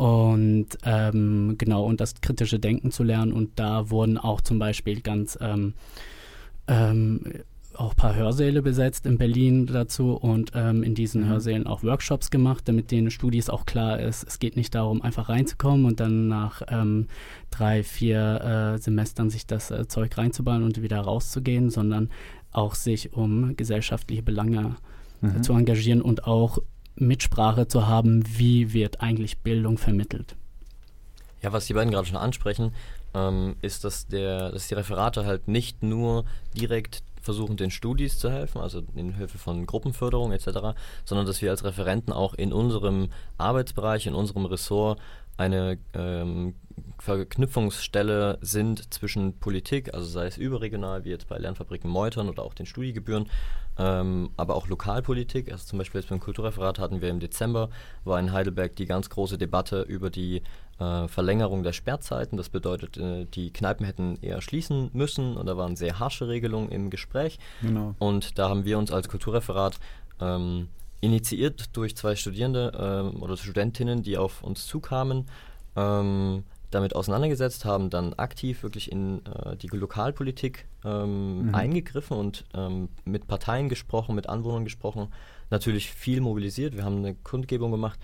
und 0.00 0.66
ähm, 0.84 1.56
genau 1.58 1.84
und 1.84 2.00
das 2.00 2.14
kritische 2.22 2.58
Denken 2.58 2.90
zu 2.90 3.02
lernen 3.02 3.32
und 3.32 3.58
da 3.58 3.90
wurden 3.90 4.16
auch 4.16 4.40
zum 4.40 4.58
Beispiel 4.58 5.02
ganz 5.02 5.38
ähm, 5.42 5.74
ähm 6.68 7.20
auch 7.74 7.92
ein 7.92 7.96
paar 7.96 8.14
Hörsäle 8.14 8.62
besetzt 8.62 9.06
in 9.06 9.16
Berlin 9.16 9.66
dazu 9.66 10.12
und 10.12 10.52
ähm, 10.54 10.82
in 10.82 10.94
diesen 10.94 11.22
mhm. 11.22 11.28
Hörsälen 11.28 11.66
auch 11.66 11.82
Workshops 11.82 12.30
gemacht, 12.30 12.66
damit 12.66 12.90
den 12.90 13.10
Studis 13.10 13.48
auch 13.48 13.64
klar 13.64 14.00
ist, 14.00 14.26
es 14.26 14.38
geht 14.38 14.56
nicht 14.56 14.74
darum, 14.74 15.02
einfach 15.02 15.28
reinzukommen 15.28 15.86
und 15.86 16.00
dann 16.00 16.28
nach 16.28 16.62
ähm, 16.68 17.06
drei, 17.50 17.82
vier 17.82 18.74
äh, 18.74 18.78
Semestern 18.78 19.30
sich 19.30 19.46
das 19.46 19.70
äh, 19.70 19.86
Zeug 19.86 20.18
reinzubauen 20.18 20.62
und 20.62 20.82
wieder 20.82 21.00
rauszugehen, 21.00 21.70
sondern 21.70 22.10
auch 22.52 22.74
sich 22.74 23.12
um 23.12 23.56
gesellschaftliche 23.56 24.22
Belange 24.22 24.76
äh, 25.22 25.26
mhm. 25.26 25.36
äh, 25.36 25.40
zu 25.42 25.52
engagieren 25.52 26.02
und 26.02 26.26
auch 26.26 26.58
Mitsprache 26.96 27.68
zu 27.68 27.86
haben, 27.86 28.22
wie 28.26 28.72
wird 28.72 29.00
eigentlich 29.00 29.38
Bildung 29.38 29.78
vermittelt. 29.78 30.36
Ja, 31.42 31.52
was 31.52 31.66
die 31.66 31.74
beiden 31.74 31.90
gerade 31.90 32.06
schon 32.06 32.16
ansprechen, 32.16 32.72
ähm, 33.14 33.56
ist, 33.62 33.84
dass, 33.84 34.06
der, 34.06 34.52
dass 34.52 34.68
die 34.68 34.74
Referate 34.74 35.24
halt 35.24 35.48
nicht 35.48 35.82
nur 35.82 36.24
direkt 36.54 37.02
versuchen, 37.20 37.56
den 37.56 37.70
Studis 37.70 38.18
zu 38.18 38.30
helfen, 38.30 38.60
also 38.60 38.82
in 38.94 39.14
Hilfe 39.14 39.38
von 39.38 39.66
Gruppenförderung 39.66 40.32
etc., 40.32 40.76
sondern 41.04 41.26
dass 41.26 41.42
wir 41.42 41.50
als 41.50 41.64
Referenten 41.64 42.12
auch 42.12 42.34
in 42.34 42.52
unserem 42.52 43.08
Arbeitsbereich, 43.38 44.06
in 44.06 44.14
unserem 44.14 44.46
Ressort 44.46 45.00
eine 45.36 45.78
ähm, 45.94 46.54
Verknüpfungsstelle 47.00 48.38
sind 48.42 48.92
zwischen 48.92 49.38
Politik, 49.38 49.94
also 49.94 50.06
sei 50.06 50.26
es 50.26 50.36
überregional, 50.36 51.04
wie 51.04 51.10
jetzt 51.10 51.28
bei 51.28 51.38
Lernfabriken 51.38 51.90
Meutern 51.90 52.28
oder 52.28 52.42
auch 52.42 52.54
den 52.54 52.66
Studiegebühren, 52.66 53.28
ähm, 53.78 54.30
aber 54.36 54.54
auch 54.54 54.68
Lokalpolitik. 54.68 55.50
Also 55.50 55.64
zum 55.64 55.78
Beispiel 55.78 56.00
jetzt 56.00 56.10
beim 56.10 56.20
Kulturreferat 56.20 56.78
hatten 56.78 57.00
wir 57.00 57.08
im 57.08 57.20
Dezember, 57.20 57.70
war 58.04 58.20
in 58.20 58.32
Heidelberg 58.32 58.76
die 58.76 58.84
ganz 58.84 59.08
große 59.08 59.38
Debatte 59.38 59.82
über 59.82 60.10
die 60.10 60.42
äh, 60.78 61.08
Verlängerung 61.08 61.62
der 61.62 61.72
Sperrzeiten. 61.72 62.36
Das 62.36 62.50
bedeutet, 62.50 62.98
äh, 62.98 63.24
die 63.24 63.52
Kneipen 63.52 63.86
hätten 63.86 64.18
eher 64.20 64.42
schließen 64.42 64.90
müssen 64.92 65.36
und 65.36 65.46
da 65.46 65.56
waren 65.56 65.76
sehr 65.76 65.98
harsche 65.98 66.28
Regelungen 66.28 66.70
im 66.70 66.90
Gespräch. 66.90 67.38
Genau. 67.62 67.94
Und 67.98 68.38
da 68.38 68.50
haben 68.50 68.64
wir 68.64 68.78
uns 68.78 68.92
als 68.92 69.08
Kulturreferat 69.08 69.78
ähm, 70.20 70.68
initiiert 71.00 71.76
durch 71.76 71.96
zwei 71.96 72.14
Studierende 72.14 72.72
ähm, 72.78 73.22
oder 73.22 73.36
Studentinnen, 73.36 74.02
die 74.02 74.18
auf 74.18 74.42
uns 74.42 74.66
zukamen, 74.66 75.26
ähm, 75.76 76.44
damit 76.70 76.94
auseinandergesetzt 76.94 77.64
haben, 77.64 77.90
dann 77.90 78.14
aktiv 78.14 78.62
wirklich 78.62 78.90
in 78.90 79.24
äh, 79.26 79.56
die 79.56 79.68
Lokalpolitik 79.68 80.66
ähm, 80.84 81.48
mhm. 81.48 81.54
eingegriffen 81.54 82.16
und 82.16 82.44
ähm, 82.54 82.88
mit 83.04 83.26
Parteien 83.26 83.68
gesprochen, 83.68 84.14
mit 84.14 84.28
Anwohnern 84.28 84.64
gesprochen, 84.64 85.08
natürlich 85.50 85.90
viel 85.90 86.20
mobilisiert. 86.20 86.76
Wir 86.76 86.84
haben 86.84 86.98
eine 86.98 87.14
Kundgebung 87.14 87.70
gemacht 87.70 87.98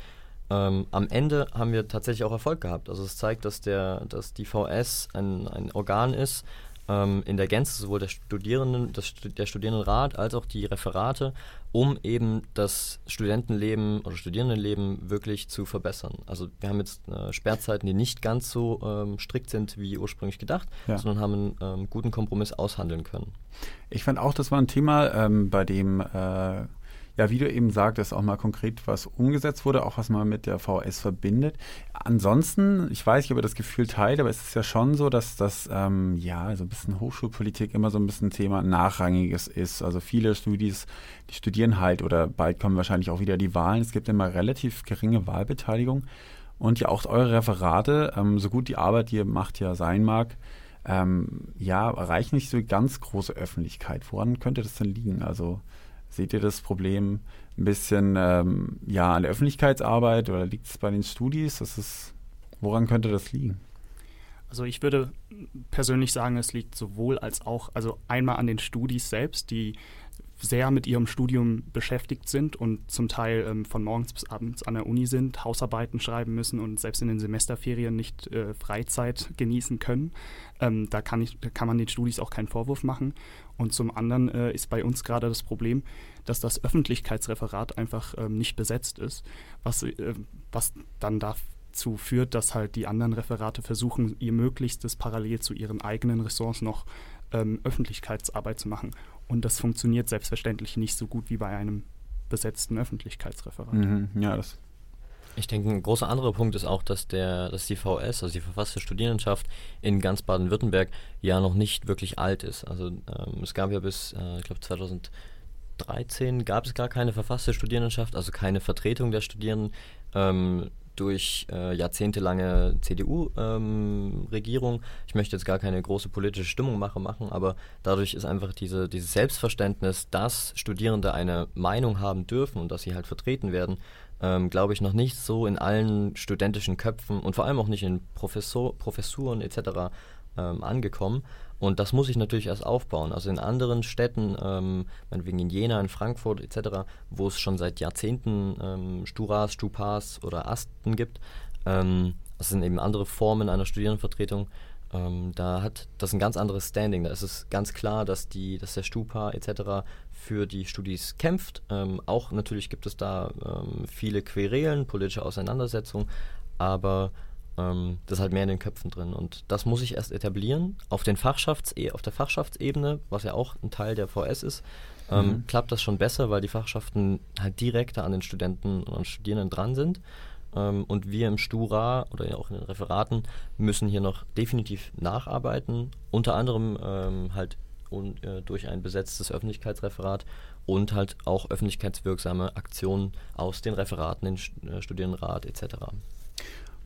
ähm, 0.48 0.86
am 0.92 1.08
Ende 1.08 1.48
haben 1.54 1.72
wir 1.72 1.88
tatsächlich 1.88 2.24
auch 2.24 2.32
Erfolg 2.32 2.60
gehabt. 2.60 2.88
Also 2.88 3.02
es 3.02 3.16
zeigt, 3.16 3.44
dass, 3.44 3.60
der, 3.60 4.04
dass 4.06 4.32
die 4.32 4.44
VS 4.44 5.08
ein, 5.12 5.48
ein 5.48 5.72
Organ 5.72 6.14
ist, 6.14 6.44
ähm, 6.88 7.22
in 7.26 7.36
der 7.36 7.46
Gänze 7.46 7.80
sowohl 7.80 7.98
der 7.98 8.08
Studierenden, 8.08 8.92
das, 8.92 9.14
der 9.14 9.46
Studierendenrat 9.46 10.18
als 10.18 10.34
auch 10.34 10.46
die 10.46 10.64
Referate, 10.64 11.32
um 11.72 11.98
eben 12.02 12.42
das 12.54 13.00
Studentenleben 13.06 14.00
oder 14.00 14.16
Studierendenleben 14.16 15.10
wirklich 15.10 15.48
zu 15.48 15.66
verbessern. 15.66 16.18
Also 16.26 16.48
wir 16.60 16.68
haben 16.68 16.78
jetzt 16.78 17.06
äh, 17.08 17.32
Sperrzeiten, 17.32 17.86
die 17.86 17.94
nicht 17.94 18.22
ganz 18.22 18.50
so 18.50 18.80
ähm, 18.82 19.18
strikt 19.18 19.50
sind 19.50 19.76
wie 19.78 19.98
ursprünglich 19.98 20.38
gedacht, 20.38 20.68
ja. 20.86 20.98
sondern 20.98 21.20
haben 21.20 21.32
einen 21.34 21.56
ähm, 21.60 21.90
guten 21.90 22.10
Kompromiss 22.10 22.52
aushandeln 22.52 23.04
können. 23.04 23.32
Ich 23.90 24.04
fand 24.04 24.18
auch, 24.18 24.34
das 24.34 24.50
war 24.50 24.58
ein 24.58 24.68
Thema, 24.68 25.12
ähm, 25.12 25.50
bei 25.50 25.64
dem 25.64 26.00
äh, 26.00 26.64
ja, 27.16 27.30
wie 27.30 27.38
du 27.38 27.50
eben 27.50 27.70
sagtest, 27.70 28.12
auch 28.12 28.22
mal 28.22 28.36
konkret 28.36 28.86
was 28.86 29.06
umgesetzt 29.06 29.64
wurde, 29.64 29.84
auch 29.86 29.96
was 29.96 30.10
man 30.10 30.28
mit 30.28 30.46
der 30.46 30.58
VS 30.58 31.00
verbindet. 31.00 31.56
Ansonsten, 31.92 32.88
ich 32.90 33.06
weiß 33.06 33.24
nicht, 33.24 33.32
ob 33.32 33.38
ihr 33.38 33.42
das 33.42 33.54
Gefühl 33.54 33.86
teilt, 33.86 34.20
aber 34.20 34.28
es 34.28 34.42
ist 34.42 34.54
ja 34.54 34.62
schon 34.62 34.94
so, 34.94 35.08
dass 35.08 35.36
das, 35.36 35.68
ähm, 35.72 36.16
ja, 36.18 36.54
so 36.56 36.64
ein 36.64 36.68
bisschen 36.68 37.00
Hochschulpolitik 37.00 37.74
immer 37.74 37.90
so 37.90 37.98
ein 37.98 38.06
bisschen 38.06 38.30
Thema 38.30 38.62
Nachrangiges 38.62 39.48
ist. 39.48 39.82
Also 39.82 40.00
viele 40.00 40.34
Studis, 40.34 40.86
die 41.30 41.34
studieren 41.34 41.80
halt 41.80 42.02
oder 42.02 42.26
bald 42.26 42.60
kommen 42.60 42.76
wahrscheinlich 42.76 43.10
auch 43.10 43.20
wieder 43.20 43.38
die 43.38 43.54
Wahlen. 43.54 43.80
Es 43.80 43.92
gibt 43.92 44.08
immer 44.08 44.34
relativ 44.34 44.82
geringe 44.84 45.26
Wahlbeteiligung. 45.26 46.04
Und 46.58 46.80
ja, 46.80 46.88
auch 46.88 47.04
eure 47.06 47.32
Referate, 47.32 48.14
ähm, 48.16 48.38
so 48.38 48.50
gut 48.50 48.68
die 48.68 48.76
Arbeit, 48.76 49.10
die 49.10 49.16
ihr 49.16 49.24
macht, 49.24 49.60
ja 49.60 49.74
sein 49.74 50.04
mag, 50.04 50.36
ähm, 50.86 51.48
ja, 51.58 51.90
erreichen 51.90 52.36
nicht 52.36 52.48
so 52.48 52.62
ganz 52.62 53.00
große 53.00 53.32
Öffentlichkeit. 53.32 54.04
Woran 54.10 54.38
könnte 54.38 54.62
das 54.62 54.74
denn 54.74 54.94
liegen? 54.94 55.22
Also 55.22 55.60
Seht 56.16 56.32
ihr 56.32 56.40
das 56.40 56.62
Problem 56.62 57.20
ein 57.58 57.64
bisschen 57.66 58.14
ähm, 58.16 58.80
ja, 58.86 59.12
an 59.12 59.22
der 59.22 59.30
Öffentlichkeitsarbeit 59.30 60.30
oder 60.30 60.46
liegt 60.46 60.66
es 60.66 60.78
bei 60.78 60.90
den 60.90 61.02
Studis? 61.02 61.58
Das 61.58 61.76
ist, 61.76 62.14
woran 62.62 62.86
könnte 62.86 63.10
das 63.10 63.32
liegen? 63.32 63.60
Also 64.48 64.64
ich 64.64 64.82
würde 64.82 65.12
persönlich 65.70 66.14
sagen, 66.14 66.38
es 66.38 66.54
liegt 66.54 66.74
sowohl 66.74 67.18
als 67.18 67.42
auch, 67.42 67.68
also 67.74 67.98
einmal 68.08 68.36
an 68.36 68.46
den 68.46 68.58
Studis 68.58 69.10
selbst, 69.10 69.50
die 69.50 69.74
sehr 70.38 70.70
mit 70.70 70.86
ihrem 70.86 71.06
Studium 71.06 71.62
beschäftigt 71.72 72.28
sind 72.28 72.56
und 72.56 72.90
zum 72.90 73.08
Teil 73.08 73.46
ähm, 73.48 73.64
von 73.64 73.82
morgens 73.82 74.12
bis 74.12 74.28
abends 74.28 74.62
an 74.62 74.74
der 74.74 74.86
Uni 74.86 75.06
sind, 75.06 75.44
Hausarbeiten 75.44 75.98
schreiben 75.98 76.34
müssen 76.34 76.60
und 76.60 76.78
selbst 76.78 77.00
in 77.00 77.08
den 77.08 77.18
Semesterferien 77.18 77.96
nicht 77.96 78.26
äh, 78.28 78.52
Freizeit 78.54 79.30
genießen 79.36 79.78
können. 79.78 80.12
Ähm, 80.60 80.88
da, 80.90 81.00
kann 81.00 81.22
ich, 81.22 81.38
da 81.40 81.48
kann 81.48 81.68
man 81.68 81.78
den 81.78 81.88
Studis 81.88 82.20
auch 82.20 82.30
keinen 82.30 82.48
Vorwurf 82.48 82.84
machen. 82.84 83.14
Und 83.56 83.72
zum 83.72 83.96
anderen 83.96 84.28
äh, 84.28 84.52
ist 84.52 84.68
bei 84.68 84.84
uns 84.84 85.04
gerade 85.04 85.28
das 85.28 85.42
Problem, 85.42 85.82
dass 86.26 86.40
das 86.40 86.62
Öffentlichkeitsreferat 86.62 87.78
einfach 87.78 88.14
ähm, 88.18 88.36
nicht 88.36 88.56
besetzt 88.56 88.98
ist, 88.98 89.24
was, 89.62 89.82
äh, 89.84 90.14
was 90.52 90.74
dann 91.00 91.18
dazu 91.18 91.96
führt, 91.96 92.34
dass 92.34 92.54
halt 92.54 92.76
die 92.76 92.86
anderen 92.86 93.14
Referate 93.14 93.62
versuchen, 93.62 94.16
ihr 94.18 94.32
Möglichstes 94.32 94.96
parallel 94.96 95.40
zu 95.40 95.54
ihren 95.54 95.80
eigenen 95.80 96.20
Ressorts 96.20 96.60
noch 96.60 96.84
ähm, 97.32 97.60
Öffentlichkeitsarbeit 97.64 98.58
zu 98.58 98.68
machen. 98.68 98.92
Und 99.28 99.44
das 99.44 99.60
funktioniert 99.60 100.08
selbstverständlich 100.08 100.76
nicht 100.76 100.96
so 100.96 101.06
gut 101.06 101.30
wie 101.30 101.36
bei 101.36 101.48
einem 101.48 101.82
besetzten 102.28 102.78
Öffentlichkeitsreferat. 102.78 103.74
Mhm, 103.74 104.10
ja, 104.20 104.36
das 104.36 104.58
ich 105.36 105.46
denke, 105.46 105.68
ein 105.70 105.82
großer 105.82 106.08
anderer 106.08 106.32
Punkt 106.32 106.54
ist 106.54 106.64
auch, 106.64 106.82
dass 106.82 107.06
der, 107.06 107.50
dass 107.50 107.66
die 107.66 107.76
VS, 107.76 108.22
also 108.22 108.28
die 108.28 108.40
verfasste 108.40 108.80
Studierendenschaft 108.80 109.46
in 109.82 110.00
ganz 110.00 110.22
Baden-Württemberg 110.22 110.88
ja 111.20 111.40
noch 111.40 111.54
nicht 111.54 111.86
wirklich 111.86 112.18
alt 112.18 112.42
ist. 112.42 112.64
Also 112.64 112.88
ähm, 112.88 113.42
es 113.42 113.52
gab 113.52 113.70
ja 113.70 113.80
bis, 113.80 114.14
äh, 114.14 114.38
ich 114.38 114.44
glaube 114.44 114.60
2013 114.60 116.44
gab 116.44 116.64
es 116.64 116.72
gar 116.74 116.88
keine 116.88 117.12
verfasste 117.12 117.52
Studierendenschaft, 117.52 118.16
also 118.16 118.32
keine 118.32 118.60
Vertretung 118.60 119.10
der 119.10 119.20
Studierenden. 119.20 119.72
Ähm, 120.14 120.70
durch 120.96 121.46
äh, 121.52 121.74
jahrzehntelange 121.74 122.76
CDU-Regierung. 122.80 124.74
Ähm, 124.74 124.80
ich 125.06 125.14
möchte 125.14 125.36
jetzt 125.36 125.44
gar 125.44 125.58
keine 125.58 125.80
große 125.80 126.08
politische 126.08 126.46
Stimmung 126.46 126.78
machen, 126.78 127.06
aber 127.30 127.56
dadurch 127.82 128.14
ist 128.14 128.24
einfach 128.24 128.52
diese, 128.52 128.88
dieses 128.88 129.12
Selbstverständnis, 129.12 130.08
dass 130.10 130.52
Studierende 130.56 131.14
eine 131.14 131.48
Meinung 131.54 132.00
haben 132.00 132.26
dürfen 132.26 132.60
und 132.60 132.72
dass 132.72 132.82
sie 132.82 132.94
halt 132.94 133.06
vertreten 133.06 133.52
werden, 133.52 133.78
ähm, 134.20 134.50
glaube 134.50 134.72
ich, 134.72 134.80
noch 134.80 134.92
nicht 134.92 135.16
so 135.16 135.46
in 135.46 135.58
allen 135.58 136.16
studentischen 136.16 136.76
Köpfen 136.76 137.20
und 137.20 137.36
vor 137.36 137.44
allem 137.44 137.58
auch 137.58 137.68
nicht 137.68 137.82
in 137.82 138.00
Professor, 138.14 138.76
Professuren 138.76 139.40
etc. 139.40 139.92
Ähm, 140.36 140.64
angekommen. 140.64 141.22
Und 141.58 141.80
das 141.80 141.92
muss 141.92 142.08
ich 142.08 142.16
natürlich 142.16 142.46
erst 142.46 142.66
aufbauen. 142.66 143.12
Also 143.12 143.30
in 143.30 143.38
anderen 143.38 143.82
Städten, 143.82 144.36
ähm, 144.42 144.86
meinetwegen 145.10 145.38
in 145.38 145.50
Jena, 145.50 145.80
in 145.80 145.88
Frankfurt 145.88 146.40
etc., 146.40 146.86
wo 147.10 147.28
es 147.28 147.40
schon 147.40 147.58
seit 147.58 147.80
Jahrzehnten 147.80 148.56
ähm, 148.62 149.06
Sturas, 149.06 149.52
Stupas 149.52 150.22
oder 150.22 150.48
Asten 150.48 150.96
gibt, 150.96 151.20
ähm, 151.64 152.14
das 152.38 152.50
sind 152.50 152.62
eben 152.62 152.78
andere 152.78 153.06
Formen 153.06 153.48
einer 153.48 153.64
Studierendenvertretung, 153.64 154.48
ähm, 154.92 155.32
da 155.34 155.62
hat 155.62 155.88
das 155.98 156.12
ein 156.12 156.18
ganz 156.18 156.36
anderes 156.36 156.68
Standing. 156.68 157.04
Da 157.04 157.10
ist 157.10 157.22
es 157.22 157.46
ganz 157.50 157.74
klar, 157.74 158.04
dass, 158.04 158.28
die, 158.28 158.58
dass 158.58 158.74
der 158.74 158.82
Stupa 158.82 159.30
etc. 159.30 159.86
für 160.12 160.46
die 160.46 160.64
Studis 160.64 161.16
kämpft. 161.18 161.62
Ähm, 161.70 162.00
auch 162.06 162.30
natürlich 162.30 162.70
gibt 162.70 162.86
es 162.86 162.96
da 162.96 163.30
ähm, 163.44 163.86
viele 163.88 164.22
Querelen, 164.22 164.86
politische 164.86 165.24
Auseinandersetzungen, 165.24 166.08
aber 166.58 167.10
ähm, 167.58 167.98
das 168.06 168.18
ist 168.18 168.22
halt 168.22 168.32
mehr 168.32 168.42
in 168.42 168.48
den 168.48 168.58
Köpfen 168.58 168.90
drin. 168.90 169.12
Und 169.12 169.44
das 169.48 169.66
muss 169.66 169.82
ich 169.82 169.94
erst 169.94 170.12
etablieren. 170.12 170.76
Auf, 170.88 171.02
den 171.02 171.16
Fachschafts 171.16 171.74
auf 171.92 172.02
der 172.02 172.12
Fachschaftsebene, 172.12 173.00
was 173.10 173.22
ja 173.22 173.34
auch 173.34 173.56
ein 173.62 173.70
Teil 173.70 173.94
der 173.94 174.08
VS 174.08 174.42
ist, 174.42 174.62
ähm, 175.10 175.26
mhm. 175.26 175.46
klappt 175.46 175.72
das 175.72 175.82
schon 175.82 175.98
besser, 175.98 176.30
weil 176.30 176.40
die 176.40 176.48
Fachschaften 176.48 177.20
halt 177.40 177.60
direkter 177.60 178.04
an 178.04 178.12
den 178.12 178.22
Studenten 178.22 178.82
und 178.82 179.06
Studierenden 179.06 179.50
dran 179.50 179.74
sind. 179.74 180.00
Ähm, 180.54 180.84
und 180.84 181.10
wir 181.10 181.28
im 181.28 181.38
Stura 181.38 182.06
oder 182.10 182.38
auch 182.38 182.50
in 182.50 182.56
den 182.56 182.64
Referaten 182.64 183.22
müssen 183.58 183.88
hier 183.88 184.00
noch 184.00 184.24
definitiv 184.36 184.92
nacharbeiten, 184.96 185.90
unter 186.10 186.34
anderem 186.34 186.78
ähm, 186.82 187.34
halt 187.34 187.56
und, 187.90 188.24
äh, 188.24 188.42
durch 188.42 188.68
ein 188.68 188.82
besetztes 188.82 189.30
Öffentlichkeitsreferat 189.30 190.24
und 190.66 190.92
halt 190.92 191.16
auch 191.24 191.50
öffentlichkeitswirksame 191.50 192.56
Aktionen 192.56 193.12
aus 193.34 193.62
den 193.62 193.74
Referaten, 193.74 194.26
den 194.26 194.68
äh, 194.68 194.82
Studierendenrat 194.82 195.46
etc. 195.46 195.76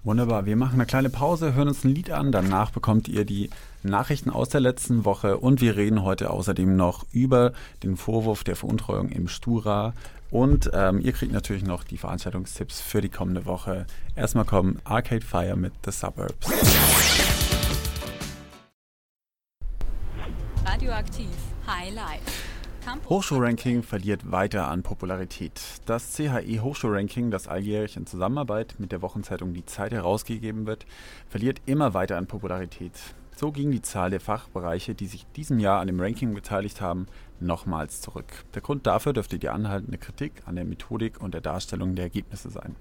Wunderbar, 0.02 0.46
wir 0.46 0.56
machen 0.56 0.76
eine 0.76 0.86
kleine 0.86 1.10
Pause, 1.10 1.52
hören 1.52 1.68
uns 1.68 1.84
ein 1.84 1.94
Lied 1.94 2.10
an, 2.10 2.32
danach 2.32 2.70
bekommt 2.70 3.06
ihr 3.06 3.26
die 3.26 3.50
Nachrichten 3.82 4.30
aus 4.30 4.48
der 4.48 4.60
letzten 4.60 5.04
Woche 5.04 5.36
und 5.36 5.60
wir 5.60 5.76
reden 5.76 6.02
heute 6.02 6.30
außerdem 6.30 6.74
noch 6.74 7.04
über 7.12 7.52
den 7.82 7.98
Vorwurf 7.98 8.42
der 8.42 8.56
Veruntreuung 8.56 9.10
im 9.10 9.28
Stura 9.28 9.92
und 10.30 10.70
ähm, 10.72 11.00
ihr 11.02 11.12
kriegt 11.12 11.32
natürlich 11.32 11.64
noch 11.64 11.84
die 11.84 11.98
Veranstaltungstipps 11.98 12.80
für 12.80 13.02
die 13.02 13.10
kommende 13.10 13.44
Woche. 13.44 13.84
Erstmal 14.16 14.46
kommen 14.46 14.80
Arcade 14.84 15.24
Fire 15.24 15.54
mit 15.54 15.74
The 15.84 15.90
Suburbs. 15.90 16.48
Radioaktiv 20.64 21.28
High 21.66 21.94
Life. 21.94 22.49
Hochschulranking 23.08 23.82
verliert 23.82 24.30
weiter 24.30 24.68
an 24.68 24.82
Popularität. 24.82 25.60
Das 25.86 26.16
CHE 26.16 26.60
Hochschulranking, 26.60 27.30
das 27.30 27.48
alljährlich 27.48 27.96
in 27.96 28.06
Zusammenarbeit 28.06 28.76
mit 28.78 28.92
der 28.92 29.02
Wochenzeitung 29.02 29.52
Die 29.52 29.66
Zeit 29.66 29.92
herausgegeben 29.92 30.66
wird, 30.66 30.86
verliert 31.28 31.60
immer 31.66 31.92
weiter 31.94 32.16
an 32.16 32.26
Popularität. 32.26 32.92
So 33.36 33.52
ging 33.52 33.70
die 33.70 33.82
Zahl 33.82 34.10
der 34.10 34.20
Fachbereiche, 34.20 34.94
die 34.94 35.06
sich 35.06 35.26
diesem 35.34 35.58
Jahr 35.58 35.80
an 35.80 35.86
dem 35.86 36.00
Ranking 36.00 36.34
beteiligt 36.34 36.80
haben, 36.80 37.06
nochmals 37.40 38.00
zurück. 38.00 38.26
Der 38.54 38.62
Grund 38.62 38.86
dafür 38.86 39.12
dürfte 39.12 39.38
die 39.38 39.48
anhaltende 39.48 39.98
Kritik 39.98 40.42
an 40.46 40.56
der 40.56 40.64
Methodik 40.64 41.20
und 41.20 41.32
der 41.32 41.40
Darstellung 41.40 41.94
der 41.94 42.04
Ergebnisse 42.04 42.50
sein. 42.50 42.76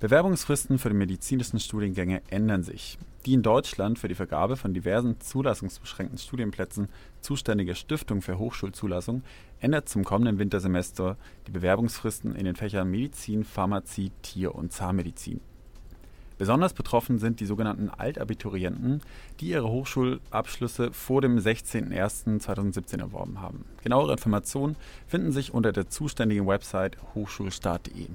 Bewerbungsfristen 0.00 0.78
für 0.78 0.90
die 0.90 0.94
medizinischen 0.94 1.58
Studiengänge 1.58 2.22
ändern 2.30 2.62
sich. 2.62 2.98
Die 3.26 3.34
in 3.34 3.42
Deutschland 3.42 3.98
für 3.98 4.06
die 4.06 4.14
Vergabe 4.14 4.56
von 4.56 4.72
diversen 4.72 5.20
zulassungsbeschränkten 5.20 6.18
Studienplätzen 6.18 6.88
zuständige 7.20 7.74
Stiftung 7.74 8.22
für 8.22 8.38
Hochschulzulassung 8.38 9.22
ändert 9.58 9.88
zum 9.88 10.04
kommenden 10.04 10.38
Wintersemester 10.38 11.16
die 11.48 11.50
Bewerbungsfristen 11.50 12.36
in 12.36 12.44
den 12.44 12.54
Fächern 12.54 12.88
Medizin, 12.88 13.42
Pharmazie, 13.42 14.12
Tier- 14.22 14.54
und 14.54 14.72
Zahnmedizin. 14.72 15.40
Besonders 16.38 16.74
betroffen 16.74 17.18
sind 17.18 17.40
die 17.40 17.46
sogenannten 17.46 17.90
Altabiturienten, 17.90 19.02
die 19.40 19.48
ihre 19.48 19.68
Hochschulabschlüsse 19.68 20.92
vor 20.92 21.22
dem 21.22 21.38
16.01.2017 21.38 23.00
erworben 23.00 23.40
haben. 23.40 23.64
Genauere 23.82 24.12
Informationen 24.12 24.76
finden 25.08 25.32
sich 25.32 25.52
unter 25.52 25.72
der 25.72 25.88
zuständigen 25.88 26.46
Website 26.46 26.96
hochschulstart.de. 27.16 28.06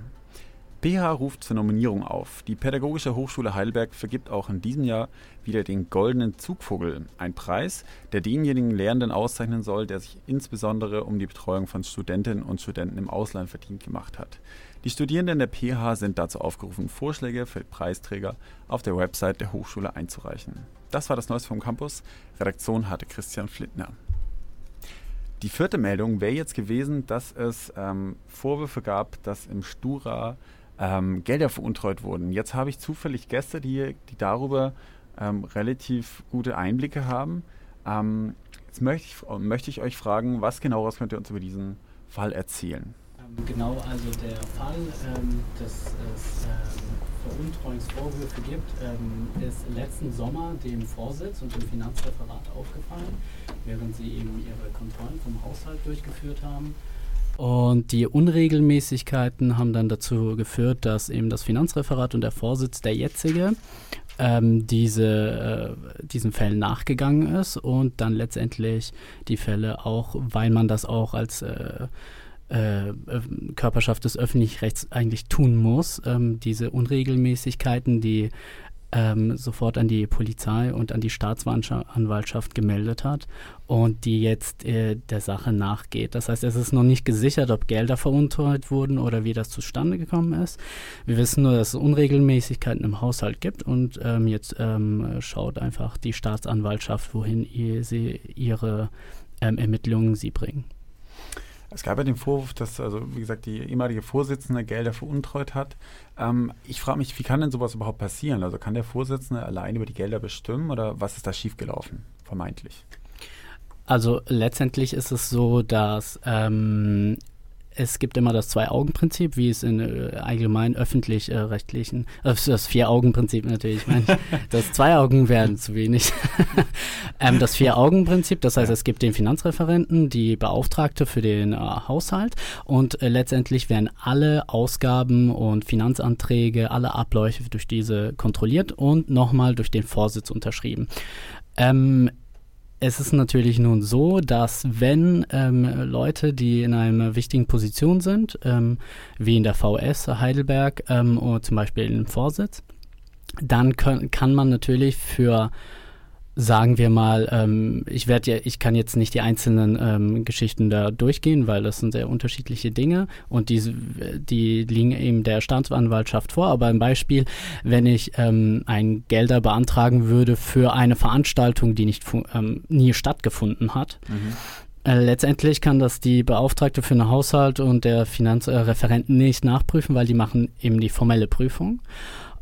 PH 0.84 1.12
ruft 1.14 1.46
zur 1.46 1.56
Nominierung 1.56 2.04
auf. 2.04 2.44
Die 2.44 2.56
Pädagogische 2.56 3.16
Hochschule 3.16 3.56
Heidelberg 3.56 3.96
vergibt 3.96 4.30
auch 4.30 4.50
in 4.50 4.60
diesem 4.60 4.84
Jahr 4.84 5.08
wieder 5.46 5.64
den 5.64 5.90
Goldenen 5.90 6.38
Zugvogel, 6.38 7.06
ein 7.18 7.34
Preis, 7.34 7.86
der 8.12 8.20
denjenigen 8.20 8.70
Lehrenden 8.70 9.10
auszeichnen 9.10 9.64
soll, 9.64 9.88
der 9.88 10.02
sich 10.02 10.18
insbesondere 10.28 11.06
um 11.06 11.20
die 11.20 11.26
Betreuung 11.26 11.68
von 11.68 11.86
Studentinnen 11.86 12.44
und 12.44 12.60
Studenten 12.60 12.98
im 12.98 13.10
Ausland 13.10 13.50
verdient 13.50 13.82
gemacht 13.82 14.20
hat. 14.20 14.42
Die 14.84 14.90
Studierenden 14.90 15.40
der 15.40 15.48
PH 15.48 15.96
sind 15.96 16.20
dazu 16.20 16.42
aufgerufen, 16.42 16.90
Vorschläge 16.90 17.46
für 17.46 17.64
Preisträger 17.64 18.36
auf 18.68 18.82
der 18.82 18.98
Website 18.98 19.40
der 19.40 19.54
Hochschule 19.54 19.96
einzureichen. 19.96 20.66
Das 20.92 21.08
war 21.08 21.16
das 21.16 21.30
Neueste 21.30 21.48
vom 21.48 21.62
Campus. 21.62 22.04
Redaktion 22.42 22.90
hatte 22.90 23.06
Christian 23.06 23.48
Flittner. 23.48 23.94
Die 25.44 25.50
vierte 25.50 25.78
Meldung 25.78 26.20
wäre 26.20 26.34
jetzt 26.34 26.56
gewesen, 26.56 27.06
dass 27.06 27.32
es 27.32 27.72
ähm, 27.78 28.18
Vorwürfe 28.28 28.82
gab, 28.82 29.24
dass 29.24 29.46
im 29.46 29.64
Stura 29.64 30.36
ähm, 30.84 31.24
Gelder 31.24 31.48
veruntreut 31.48 32.04
wurden. 32.04 32.34
Jetzt 32.34 32.54
habe 32.54 32.70
ich 32.70 32.78
zufällig 32.78 33.30
Gäste, 33.30 33.62
die, 33.62 33.96
die 34.10 34.18
darüber 34.18 34.74
ähm, 35.18 35.46
relativ 35.46 36.24
gute 36.30 36.58
Einblicke 36.58 37.06
haben. 37.06 37.44
Ähm, 37.86 38.36
jetzt 38.68 38.82
möchte 38.82 39.08
ich, 39.08 39.40
möchte 39.40 39.70
ich 39.70 39.82
euch 39.82 39.96
fragen, 39.96 40.42
was 40.42 40.60
genaueres 40.60 40.98
könnt 40.98 41.14
ihr 41.14 41.18
uns 41.18 41.30
über 41.30 41.40
diesen 41.40 41.78
Fall 42.10 42.34
erzählen? 42.34 42.94
Ähm, 43.18 43.46
genau, 43.46 43.78
also 43.90 44.12
der 44.22 44.36
Fall, 44.58 44.76
ähm, 44.76 45.40
dass 45.58 45.96
es 46.16 46.46
ähm, 46.46 47.30
Veruntreuungsvorwürfe 47.30 48.42
gibt, 48.42 48.70
ist 49.42 49.66
letzten 49.74 50.12
Sommer 50.12 50.56
dem 50.62 50.82
Vorsitz 50.82 51.42
und 51.42 51.56
dem 51.56 51.62
Finanzreferat 51.70 52.44
aufgefallen, 52.54 53.16
während 53.64 53.96
sie 53.96 54.18
eben 54.18 54.46
ihre 54.46 54.70
Kontrollen 54.74 55.22
vom 55.24 55.42
Haushalt 55.42 55.80
durchgeführt 55.86 56.44
haben. 56.44 56.76
Und 57.38 57.92
die 57.92 58.06
Unregelmäßigkeiten 58.06 59.58
haben 59.58 59.74
dann 59.74 59.90
dazu 59.90 60.36
geführt, 60.36 60.86
dass 60.86 61.10
eben 61.10 61.30
das 61.30 61.44
Finanzreferat 61.44 62.14
und 62.14 62.22
der 62.22 62.32
Vorsitz, 62.32 62.82
der 62.82 62.96
jetzige, 62.96 63.54
ähm, 64.20 64.68
diese, 64.68 65.76
äh, 66.00 66.06
diesen 66.06 66.32
Fällen 66.32 66.60
nachgegangen 66.60 67.36
ist 67.36 67.58
und 67.58 68.00
dann 68.00 68.14
letztendlich 68.14 68.92
die 69.28 69.38
Fälle 69.38 69.86
auch, 69.86 70.16
weil 70.16 70.52
man 70.52 70.68
das 70.68 70.86
auch 70.86 71.16
als 71.16 71.42
äh, 71.42 71.88
äh, 72.50 72.94
Körperschaft 73.56 74.06
des 74.06 74.18
öffentlichen 74.18 74.60
Rechts 74.60 74.92
eigentlich 74.92 75.26
tun 75.26 75.56
muss, 75.56 76.02
ähm, 76.06 76.40
diese 76.40 76.70
Unregelmäßigkeiten, 76.70 78.02
die 78.02 78.30
ähm, 78.94 79.36
sofort 79.38 79.78
an 79.78 79.88
die 79.88 80.06
Polizei 80.06 80.72
und 80.72 80.92
an 80.92 81.02
die 81.02 81.10
Staatsanwaltschaft 81.10 82.54
gemeldet 82.54 83.04
hat 83.04 83.28
und 83.66 84.06
die 84.06 84.22
jetzt 84.22 84.64
äh, 84.66 84.96
der 84.96 85.20
Sache 85.20 85.52
nachgeht. 85.52 86.14
Das 86.14 86.30
heißt, 86.30 86.44
es 86.44 86.56
ist 86.56 86.74
noch 86.74 86.84
nicht 86.84 87.04
gesichert, 87.04 87.50
ob 87.50 87.68
Gelder 87.68 87.98
veruntreut 87.98 88.70
wurden 88.70 89.00
oder 89.00 89.24
wie 89.24 89.34
das 89.34 89.50
zustande 89.50 89.98
gekommen 89.98 90.34
ist. 90.34 90.60
Wir 91.06 91.18
wissen 91.18 91.44
nur, 91.44 91.54
dass 91.54 91.70
es 91.70 91.76
Unregelmäßigkeiten 91.76 92.86
im 92.86 93.02
Haushalt 93.02 93.42
gibt 93.42 93.64
und 93.64 94.00
ähm, 94.04 94.28
jetzt 94.28 94.56
ähm, 94.60 95.18
schaut 95.20 95.58
einfach 95.58 95.98
die 95.98 96.14
Staatsanwaltschaft, 96.14 97.14
wohin 97.16 97.44
ihr, 97.52 97.84
sie 97.84 98.22
ihre 98.36 98.90
ähm, 99.42 99.58
Ermittlungen 99.58 100.16
sie 100.16 100.32
bringen. 100.32 100.66
Es 101.74 101.84
gab 101.84 101.98
ja 101.98 102.04
den 102.04 102.16
Vorwurf, 102.16 102.54
dass, 102.54 102.80
also 102.80 103.16
wie 103.16 103.20
gesagt, 103.20 103.46
die 103.46 103.60
ehemalige 103.60 104.02
Vorsitzende 104.02 104.64
Gelder 104.64 104.94
veruntreut 104.94 105.56
hat. 105.56 105.76
Ähm, 106.18 106.54
ich 106.66 106.80
frage 106.80 107.00
mich, 107.00 107.18
wie 107.18 107.24
kann 107.24 107.42
denn 107.42 107.52
sowas 107.52 107.74
überhaupt 107.74 107.98
passieren? 107.98 108.44
Also 108.44 108.58
kann 108.58 108.76
der 108.76 108.84
Vorsitzende 108.84 109.44
allein 109.44 109.76
über 109.76 109.86
die 109.86 109.94
Gelder 109.94 110.20
bestimmen 110.20 110.70
oder 110.70 111.00
was 111.02 111.18
ist 111.18 111.26
da 111.26 111.34
schiefgelaufen, 111.34 112.06
vermeintlich? 112.24 112.86
Also 113.86 114.22
letztendlich 114.28 114.94
ist 114.94 115.12
es 115.12 115.30
so, 115.30 115.62
dass 115.62 116.20
ähm, 116.26 117.18
es 117.76 118.00
gibt 118.00 118.18
immer 118.18 118.34
das 118.34 118.50
Zwei-Augen-Prinzip, 118.50 119.38
wie 119.38 119.50
es 119.50 119.64
in 119.64 119.80
äh, 119.80 120.16
allgemein 120.18 120.76
öffentlich-rechtlichen, 120.76 122.06
äh, 122.24 122.34
das 122.46 122.68
Vier-Augen-Prinzip 122.68 123.46
natürlich, 123.46 123.78
ich 123.78 123.88
meine, 123.88 124.06
das 124.50 124.72
Zwei 124.72 124.98
Augen 124.98 125.30
werden 125.30 125.58
zu 125.58 125.76
wenig. 125.76 126.12
ähm, 127.20 127.40
das 127.40 127.56
Vier-Augen-Prinzip, 127.56 128.42
das 128.42 128.58
heißt, 128.58 128.72
es 128.72 128.84
gibt 128.84 129.02
den 129.02 129.14
Finanzreferenten, 129.14 130.10
die 130.10 130.36
Beauftragte 130.36 131.06
für 131.06 131.22
den 131.22 131.54
äh, 131.54 131.58
Haushalt 131.58 132.36
und 132.66 133.02
äh, 133.02 133.10
letztendlich 133.10 133.70
werden 133.70 133.90
alle 134.02 134.50
Ausgaben 134.50 135.32
und 135.32 135.66
Finanzanträge, 135.66 136.72
alle 136.72 136.96
Abläufe 136.96 137.44
durch 137.50 137.68
diese 137.68 138.14
kontrolliert 138.14 138.72
und 138.72 139.10
nochmal 139.10 139.56
durch 139.56 139.72
den 139.72 139.84
Vorsitz 139.84 140.32
unterschrieben. 140.32 140.88
Ähm, 141.58 142.10
es 142.86 143.00
ist 143.00 143.14
natürlich 143.14 143.60
nun 143.60 143.82
so, 143.82 144.20
dass 144.20 144.68
wenn 144.70 145.26
ähm, 145.32 145.90
Leute, 145.90 146.34
die 146.34 146.64
in 146.64 146.74
einer 146.74 147.16
wichtigen 147.16 147.48
Position 147.48 148.02
sind, 148.02 148.38
ähm, 148.44 148.78
wie 149.18 149.38
in 149.38 149.44
der 149.44 149.54
VS 149.54 150.10
Heidelberg 150.10 150.84
ähm, 150.90 151.18
oder 151.18 151.42
zum 151.42 151.56
Beispiel 151.56 151.86
im 151.86 152.06
Vorsitz, 152.06 152.62
dann 153.42 153.78
können, 153.78 154.12
kann 154.12 154.36
man 154.36 154.50
natürlich 154.50 154.98
für 154.98 155.50
sagen 156.36 156.78
wir 156.78 156.90
mal, 156.90 157.28
ähm, 157.32 157.84
ich 157.88 158.08
werde 158.08 158.32
ja, 158.32 158.38
ich 158.44 158.60
kann 158.60 158.76
jetzt 158.76 158.96
nicht 158.96 159.14
die 159.14 159.22
einzelnen 159.22 159.78
ähm, 159.80 160.26
Geschichten 160.26 160.70
da 160.70 160.90
durchgehen, 160.90 161.48
weil 161.48 161.64
das 161.64 161.80
sind 161.80 161.92
sehr 161.92 162.10
unterschiedliche 162.10 162.72
Dinge 162.72 163.08
und 163.30 163.50
die, 163.50 163.62
die 164.18 164.64
liegen 164.64 164.92
eben 164.92 165.24
der 165.24 165.42
Staatsanwaltschaft 165.42 166.32
vor. 166.32 166.48
Aber 166.48 166.68
ein 166.68 166.80
Beispiel, 166.80 167.26
wenn 167.64 167.86
ich 167.86 168.14
ähm, 168.18 168.64
ein 168.66 169.04
Gelder 169.08 169.42
beantragen 169.42 170.08
würde 170.08 170.36
für 170.36 170.74
eine 170.74 170.96
Veranstaltung, 170.96 171.76
die 171.76 171.86
nicht 171.86 172.04
ähm, 172.34 172.64
nie 172.68 172.94
stattgefunden 172.94 173.76
hat. 173.76 174.00
Mhm. 174.08 174.34
Äh, 174.86 175.00
letztendlich 175.00 175.62
kann 175.62 175.80
das 175.80 176.00
die 176.00 176.24
Beauftragte 176.24 176.82
für 176.82 176.96
den 176.96 177.08
Haushalt 177.10 177.60
und 177.60 177.86
der 177.86 178.06
Finanzreferent 178.06 179.10
äh, 179.10 179.14
nicht 179.14 179.46
nachprüfen, 179.46 179.96
weil 179.96 180.06
die 180.06 180.14
machen 180.14 180.50
eben 180.62 180.80
die 180.80 180.90
formelle 180.90 181.28
Prüfung. 181.28 181.80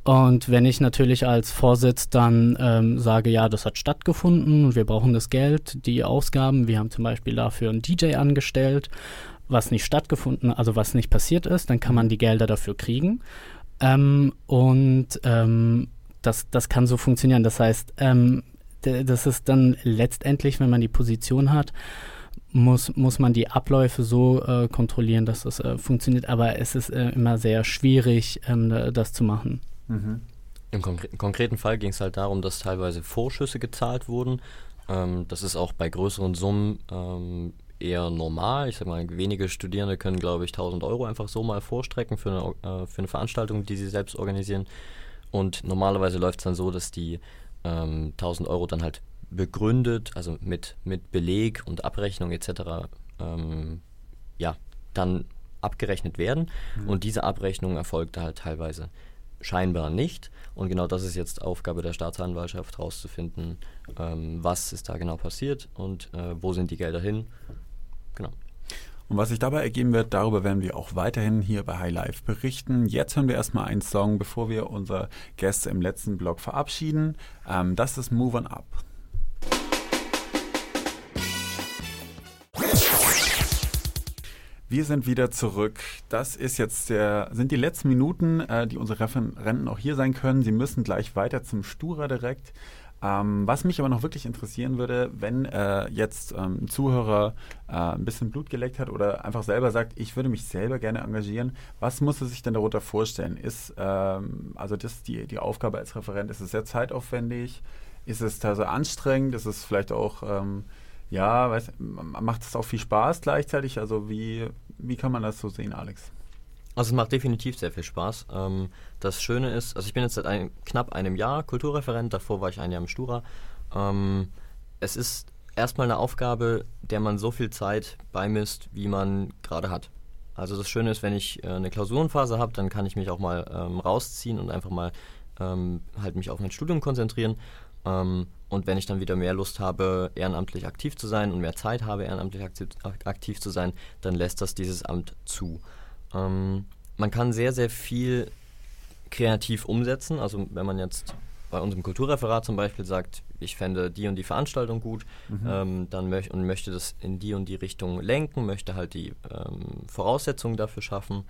Und 0.03 0.49
wenn 0.49 0.65
ich 0.65 0.81
natürlich 0.81 1.27
als 1.27 1.51
Vorsitz 1.51 2.09
dann 2.09 2.57
ähm, 2.59 2.97
sage, 2.97 3.29
ja, 3.29 3.49
das 3.49 3.65
hat 3.65 3.77
stattgefunden, 3.77 4.73
wir 4.73 4.85
brauchen 4.85 5.13
das 5.13 5.29
Geld, 5.29 5.85
die 5.85 6.03
Ausgaben, 6.03 6.67
wir 6.67 6.79
haben 6.79 6.89
zum 6.89 7.03
Beispiel 7.03 7.35
dafür 7.35 7.69
einen 7.69 7.83
DJ 7.83 8.15
angestellt, 8.15 8.89
was 9.47 9.69
nicht 9.69 9.85
stattgefunden, 9.85 10.51
also 10.51 10.75
was 10.75 10.95
nicht 10.95 11.09
passiert 11.09 11.45
ist, 11.45 11.69
dann 11.69 11.79
kann 11.79 11.93
man 11.93 12.09
die 12.09 12.17
Gelder 12.17 12.47
dafür 12.47 12.75
kriegen. 12.75 13.21
Ähm, 13.79 14.33
und 14.47 15.19
ähm, 15.23 15.89
das, 16.23 16.49
das 16.49 16.69
kann 16.69 16.87
so 16.87 16.97
funktionieren. 16.97 17.43
Das 17.43 17.59
heißt, 17.59 17.93
ähm, 17.97 18.43
das 18.81 19.27
ist 19.27 19.49
dann 19.49 19.77
letztendlich, 19.83 20.59
wenn 20.59 20.69
man 20.71 20.81
die 20.81 20.87
Position 20.87 21.51
hat, 21.51 21.73
muss, 22.51 22.95
muss 22.95 23.19
man 23.19 23.33
die 23.33 23.49
Abläufe 23.49 24.03
so 24.03 24.43
äh, 24.43 24.67
kontrollieren, 24.67 25.25
dass 25.25 25.43
das 25.43 25.59
äh, 25.59 25.77
funktioniert. 25.77 26.27
Aber 26.27 26.59
es 26.59 26.73
ist 26.73 26.89
äh, 26.89 27.09
immer 27.09 27.37
sehr 27.37 27.63
schwierig, 27.63 28.41
ähm, 28.47 28.91
das 28.93 29.13
zu 29.13 29.23
machen. 29.23 29.61
Mhm. 29.91 30.21
Im 30.71 30.81
konkre 30.81 31.09
konkreten 31.17 31.57
Fall 31.57 31.77
ging 31.77 31.89
es 31.89 31.99
halt 31.99 32.17
darum, 32.17 32.41
dass 32.41 32.59
teilweise 32.59 33.03
Vorschüsse 33.03 33.59
gezahlt 33.59 34.07
wurden. 34.07 34.41
Ähm, 34.87 35.27
das 35.27 35.43
ist 35.43 35.55
auch 35.55 35.73
bei 35.73 35.89
größeren 35.89 36.33
Summen 36.33 36.79
ähm, 36.89 37.53
eher 37.79 38.09
normal. 38.09 38.69
Ich 38.69 38.77
sag 38.77 38.87
mal, 38.87 39.05
wenige 39.09 39.49
Studierende 39.49 39.97
können, 39.97 40.17
glaube 40.17 40.45
ich, 40.45 40.51
1000 40.51 40.83
Euro 40.83 41.05
einfach 41.05 41.27
so 41.27 41.43
mal 41.43 41.61
vorstrecken 41.61 42.17
für 42.17 42.55
eine, 42.63 42.83
äh, 42.83 42.87
für 42.87 42.99
eine 42.99 43.07
Veranstaltung, 43.07 43.65
die 43.65 43.75
sie 43.75 43.89
selbst 43.89 44.15
organisieren. 44.15 44.65
Und 45.29 45.63
normalerweise 45.63 46.17
läuft 46.17 46.39
es 46.39 46.43
dann 46.43 46.55
so, 46.55 46.71
dass 46.71 46.91
die 46.91 47.19
ähm, 47.63 48.13
1000 48.17 48.47
Euro 48.47 48.67
dann 48.67 48.81
halt 48.81 49.01
begründet, 49.29 50.11
also 50.15 50.37
mit, 50.41 50.75
mit 50.83 51.11
Beleg 51.11 51.63
und 51.65 51.85
Abrechnung 51.85 52.31
etc. 52.31 52.89
Ähm, 53.19 53.81
ja, 54.37 54.55
dann 54.93 55.25
abgerechnet 55.61 56.17
werden. 56.17 56.49
Mhm. 56.75 56.89
Und 56.89 57.03
diese 57.03 57.23
Abrechnung 57.23 57.77
erfolgt 57.77 58.17
halt 58.17 58.39
teilweise 58.39 58.89
scheinbar 59.41 59.89
nicht. 59.89 60.31
Und 60.55 60.69
genau 60.69 60.87
das 60.87 61.03
ist 61.03 61.15
jetzt 61.15 61.41
Aufgabe 61.41 61.81
der 61.81 61.93
Staatsanwaltschaft, 61.93 62.77
herauszufinden, 62.77 63.57
ähm, 63.97 64.43
was 64.43 64.73
ist 64.73 64.89
da 64.89 64.97
genau 64.97 65.17
passiert 65.17 65.69
und 65.73 66.09
äh, 66.13 66.35
wo 66.41 66.53
sind 66.53 66.71
die 66.71 66.77
Gelder 66.77 66.99
hin. 66.99 67.27
Genau. 68.15 68.31
Und 69.07 69.17
was 69.17 69.27
sich 69.27 69.39
dabei 69.39 69.61
ergeben 69.61 69.91
wird, 69.91 70.13
darüber 70.13 70.45
werden 70.45 70.61
wir 70.61 70.77
auch 70.77 70.95
weiterhin 70.95 71.41
hier 71.41 71.63
bei 71.63 71.77
High 71.77 71.91
Life 71.91 72.23
berichten. 72.23 72.85
Jetzt 72.85 73.17
hören 73.17 73.27
wir 73.27 73.35
erstmal 73.35 73.65
einen 73.65 73.81
Song, 73.81 74.17
bevor 74.17 74.49
wir 74.49 74.69
unsere 74.69 75.09
Gäste 75.35 75.69
im 75.69 75.81
letzten 75.81 76.17
Blog 76.17 76.39
verabschieden. 76.39 77.17
Ähm, 77.45 77.75
das 77.75 77.97
ist 77.97 78.11
Move 78.11 78.37
On 78.37 78.47
Up. 78.47 78.65
Wir 84.71 84.85
sind 84.85 85.05
wieder 85.05 85.31
zurück. 85.31 85.81
Das 86.07 86.37
ist 86.37 86.57
jetzt 86.57 86.89
der, 86.89 87.27
sind 87.33 87.51
die 87.51 87.57
letzten 87.57 87.89
Minuten, 87.89 88.39
äh, 88.39 88.65
die 88.67 88.77
unsere 88.77 89.01
Referenten 89.01 89.67
auch 89.67 89.77
hier 89.77 89.95
sein 89.95 90.13
können. 90.13 90.43
Sie 90.43 90.53
müssen 90.53 90.85
gleich 90.85 91.13
weiter 91.17 91.43
zum 91.43 91.63
Stura 91.63 92.07
direkt. 92.07 92.53
Ähm, 93.01 93.45
was 93.45 93.65
mich 93.65 93.81
aber 93.81 93.89
noch 93.89 94.01
wirklich 94.01 94.25
interessieren 94.25 94.77
würde, 94.77 95.11
wenn 95.11 95.43
äh, 95.43 95.89
jetzt 95.89 96.31
ähm, 96.31 96.59
ein 96.61 96.67
Zuhörer 96.69 97.33
äh, 97.67 97.73
ein 97.73 98.05
bisschen 98.05 98.31
Blut 98.31 98.49
geleckt 98.49 98.79
hat 98.79 98.89
oder 98.89 99.25
einfach 99.25 99.43
selber 99.43 99.71
sagt, 99.71 99.91
ich 99.99 100.15
würde 100.15 100.29
mich 100.29 100.45
selber 100.45 100.79
gerne 100.79 100.99
engagieren, 100.99 101.57
was 101.81 101.99
muss 101.99 102.21
er 102.21 102.27
sich 102.27 102.41
denn 102.41 102.53
darunter 102.53 102.79
vorstellen? 102.79 103.35
Ist 103.35 103.73
ähm, 103.77 104.53
also 104.55 104.77
das 104.77 105.03
die, 105.03 105.27
die 105.27 105.39
Aufgabe 105.39 105.79
als 105.79 105.97
Referent, 105.97 106.31
ist 106.31 106.39
es 106.39 106.51
sehr 106.51 106.63
zeitaufwendig? 106.63 107.61
Ist 108.05 108.21
es 108.21 108.39
da 108.39 108.55
so 108.55 108.63
anstrengend? 108.63 109.35
Ist 109.35 109.47
es 109.47 109.65
vielleicht 109.65 109.91
auch 109.91 110.23
ähm, 110.23 110.63
ja, 111.11 111.51
weiß, 111.51 111.73
macht 111.77 112.41
es 112.41 112.55
auch 112.55 112.63
viel 112.63 112.79
Spaß 112.79 113.21
gleichzeitig? 113.21 113.77
Also 113.77 114.09
wie, 114.09 114.47
wie 114.77 114.95
kann 114.95 115.11
man 115.11 115.21
das 115.21 115.39
so 115.39 115.49
sehen, 115.49 115.73
Alex? 115.73 116.11
Also 116.73 116.89
es 116.89 116.95
macht 116.95 117.11
definitiv 117.11 117.59
sehr 117.59 117.71
viel 117.71 117.83
Spaß. 117.83 118.27
Ähm, 118.33 118.69
das 119.01 119.21
Schöne 119.21 119.53
ist, 119.53 119.75
also 119.75 119.85
ich 119.85 119.93
bin 119.93 120.03
jetzt 120.03 120.15
seit 120.15 120.25
ein, 120.25 120.51
knapp 120.65 120.93
einem 120.93 121.17
Jahr 121.17 121.43
Kulturreferent, 121.43 122.13
davor 122.13 122.39
war 122.39 122.47
ich 122.47 122.61
ein 122.61 122.71
Jahr 122.71 122.81
im 122.81 122.87
Stura. 122.87 123.23
Ähm, 123.75 124.29
es 124.79 124.95
ist 124.95 125.27
erstmal 125.57 125.85
eine 125.85 125.97
Aufgabe, 125.97 126.65
der 126.81 127.01
man 127.01 127.17
so 127.17 127.29
viel 127.29 127.49
Zeit 127.49 127.97
beimisst, 128.13 128.69
wie 128.71 128.87
man 128.87 129.33
gerade 129.43 129.69
hat. 129.69 129.91
Also 130.33 130.55
das 130.55 130.69
Schöne 130.69 130.91
ist, 130.91 131.03
wenn 131.03 131.13
ich 131.13 131.43
äh, 131.43 131.47
eine 131.49 131.69
Klausurenphase 131.69 132.39
habe, 132.39 132.53
dann 132.53 132.69
kann 132.69 132.85
ich 132.85 132.95
mich 132.95 133.09
auch 133.09 133.19
mal 133.19 133.45
ähm, 133.53 133.81
rausziehen 133.81 134.39
und 134.39 134.49
einfach 134.49 134.69
mal 134.69 134.93
ähm, 135.41 135.81
halt 136.01 136.15
mich 136.15 136.29
auf 136.29 136.39
mein 136.39 136.51
Studium 136.51 136.79
konzentrieren. 136.79 137.35
Ähm, 137.83 138.27
und 138.51 138.67
wenn 138.67 138.77
ich 138.77 138.85
dann 138.85 138.99
wieder 138.99 139.15
mehr 139.15 139.33
Lust 139.33 139.61
habe, 139.61 140.11
ehrenamtlich 140.13 140.67
aktiv 140.67 140.97
zu 140.97 141.07
sein 141.07 141.31
und 141.31 141.39
mehr 141.39 141.55
Zeit 141.55 141.83
habe, 141.83 142.03
ehrenamtlich 142.03 142.43
aktiv, 142.43 142.67
aktiv 143.05 143.39
zu 143.39 143.49
sein, 143.49 143.71
dann 144.01 144.13
lässt 144.13 144.41
das 144.41 144.53
dieses 144.53 144.83
Amt 144.83 145.15
zu. 145.23 145.61
Ähm, 146.13 146.65
man 146.97 147.11
kann 147.11 147.31
sehr, 147.31 147.53
sehr 147.53 147.69
viel 147.69 148.29
kreativ 149.09 149.63
umsetzen. 149.63 150.19
Also 150.19 150.47
wenn 150.51 150.65
man 150.65 150.79
jetzt 150.79 151.15
bei 151.49 151.61
unserem 151.61 151.81
Kulturreferat 151.81 152.43
zum 152.43 152.57
Beispiel 152.57 152.83
sagt, 152.83 153.23
ich 153.39 153.55
fände 153.55 153.89
die 153.89 154.09
und 154.09 154.17
die 154.17 154.23
Veranstaltung 154.23 154.81
gut, 154.81 155.05
mhm. 155.29 155.47
ähm, 155.47 155.87
dann 155.89 156.09
möch 156.09 156.29
und 156.29 156.45
möchte 156.45 156.71
das 156.71 156.95
in 156.99 157.19
die 157.19 157.33
und 157.33 157.45
die 157.45 157.55
Richtung 157.55 158.01
lenken, 158.01 158.45
möchte 158.45 158.75
halt 158.75 158.93
die 158.93 159.13
ähm, 159.29 159.87
Voraussetzungen 159.87 160.57
dafür 160.57 160.83
schaffen, 160.83 161.23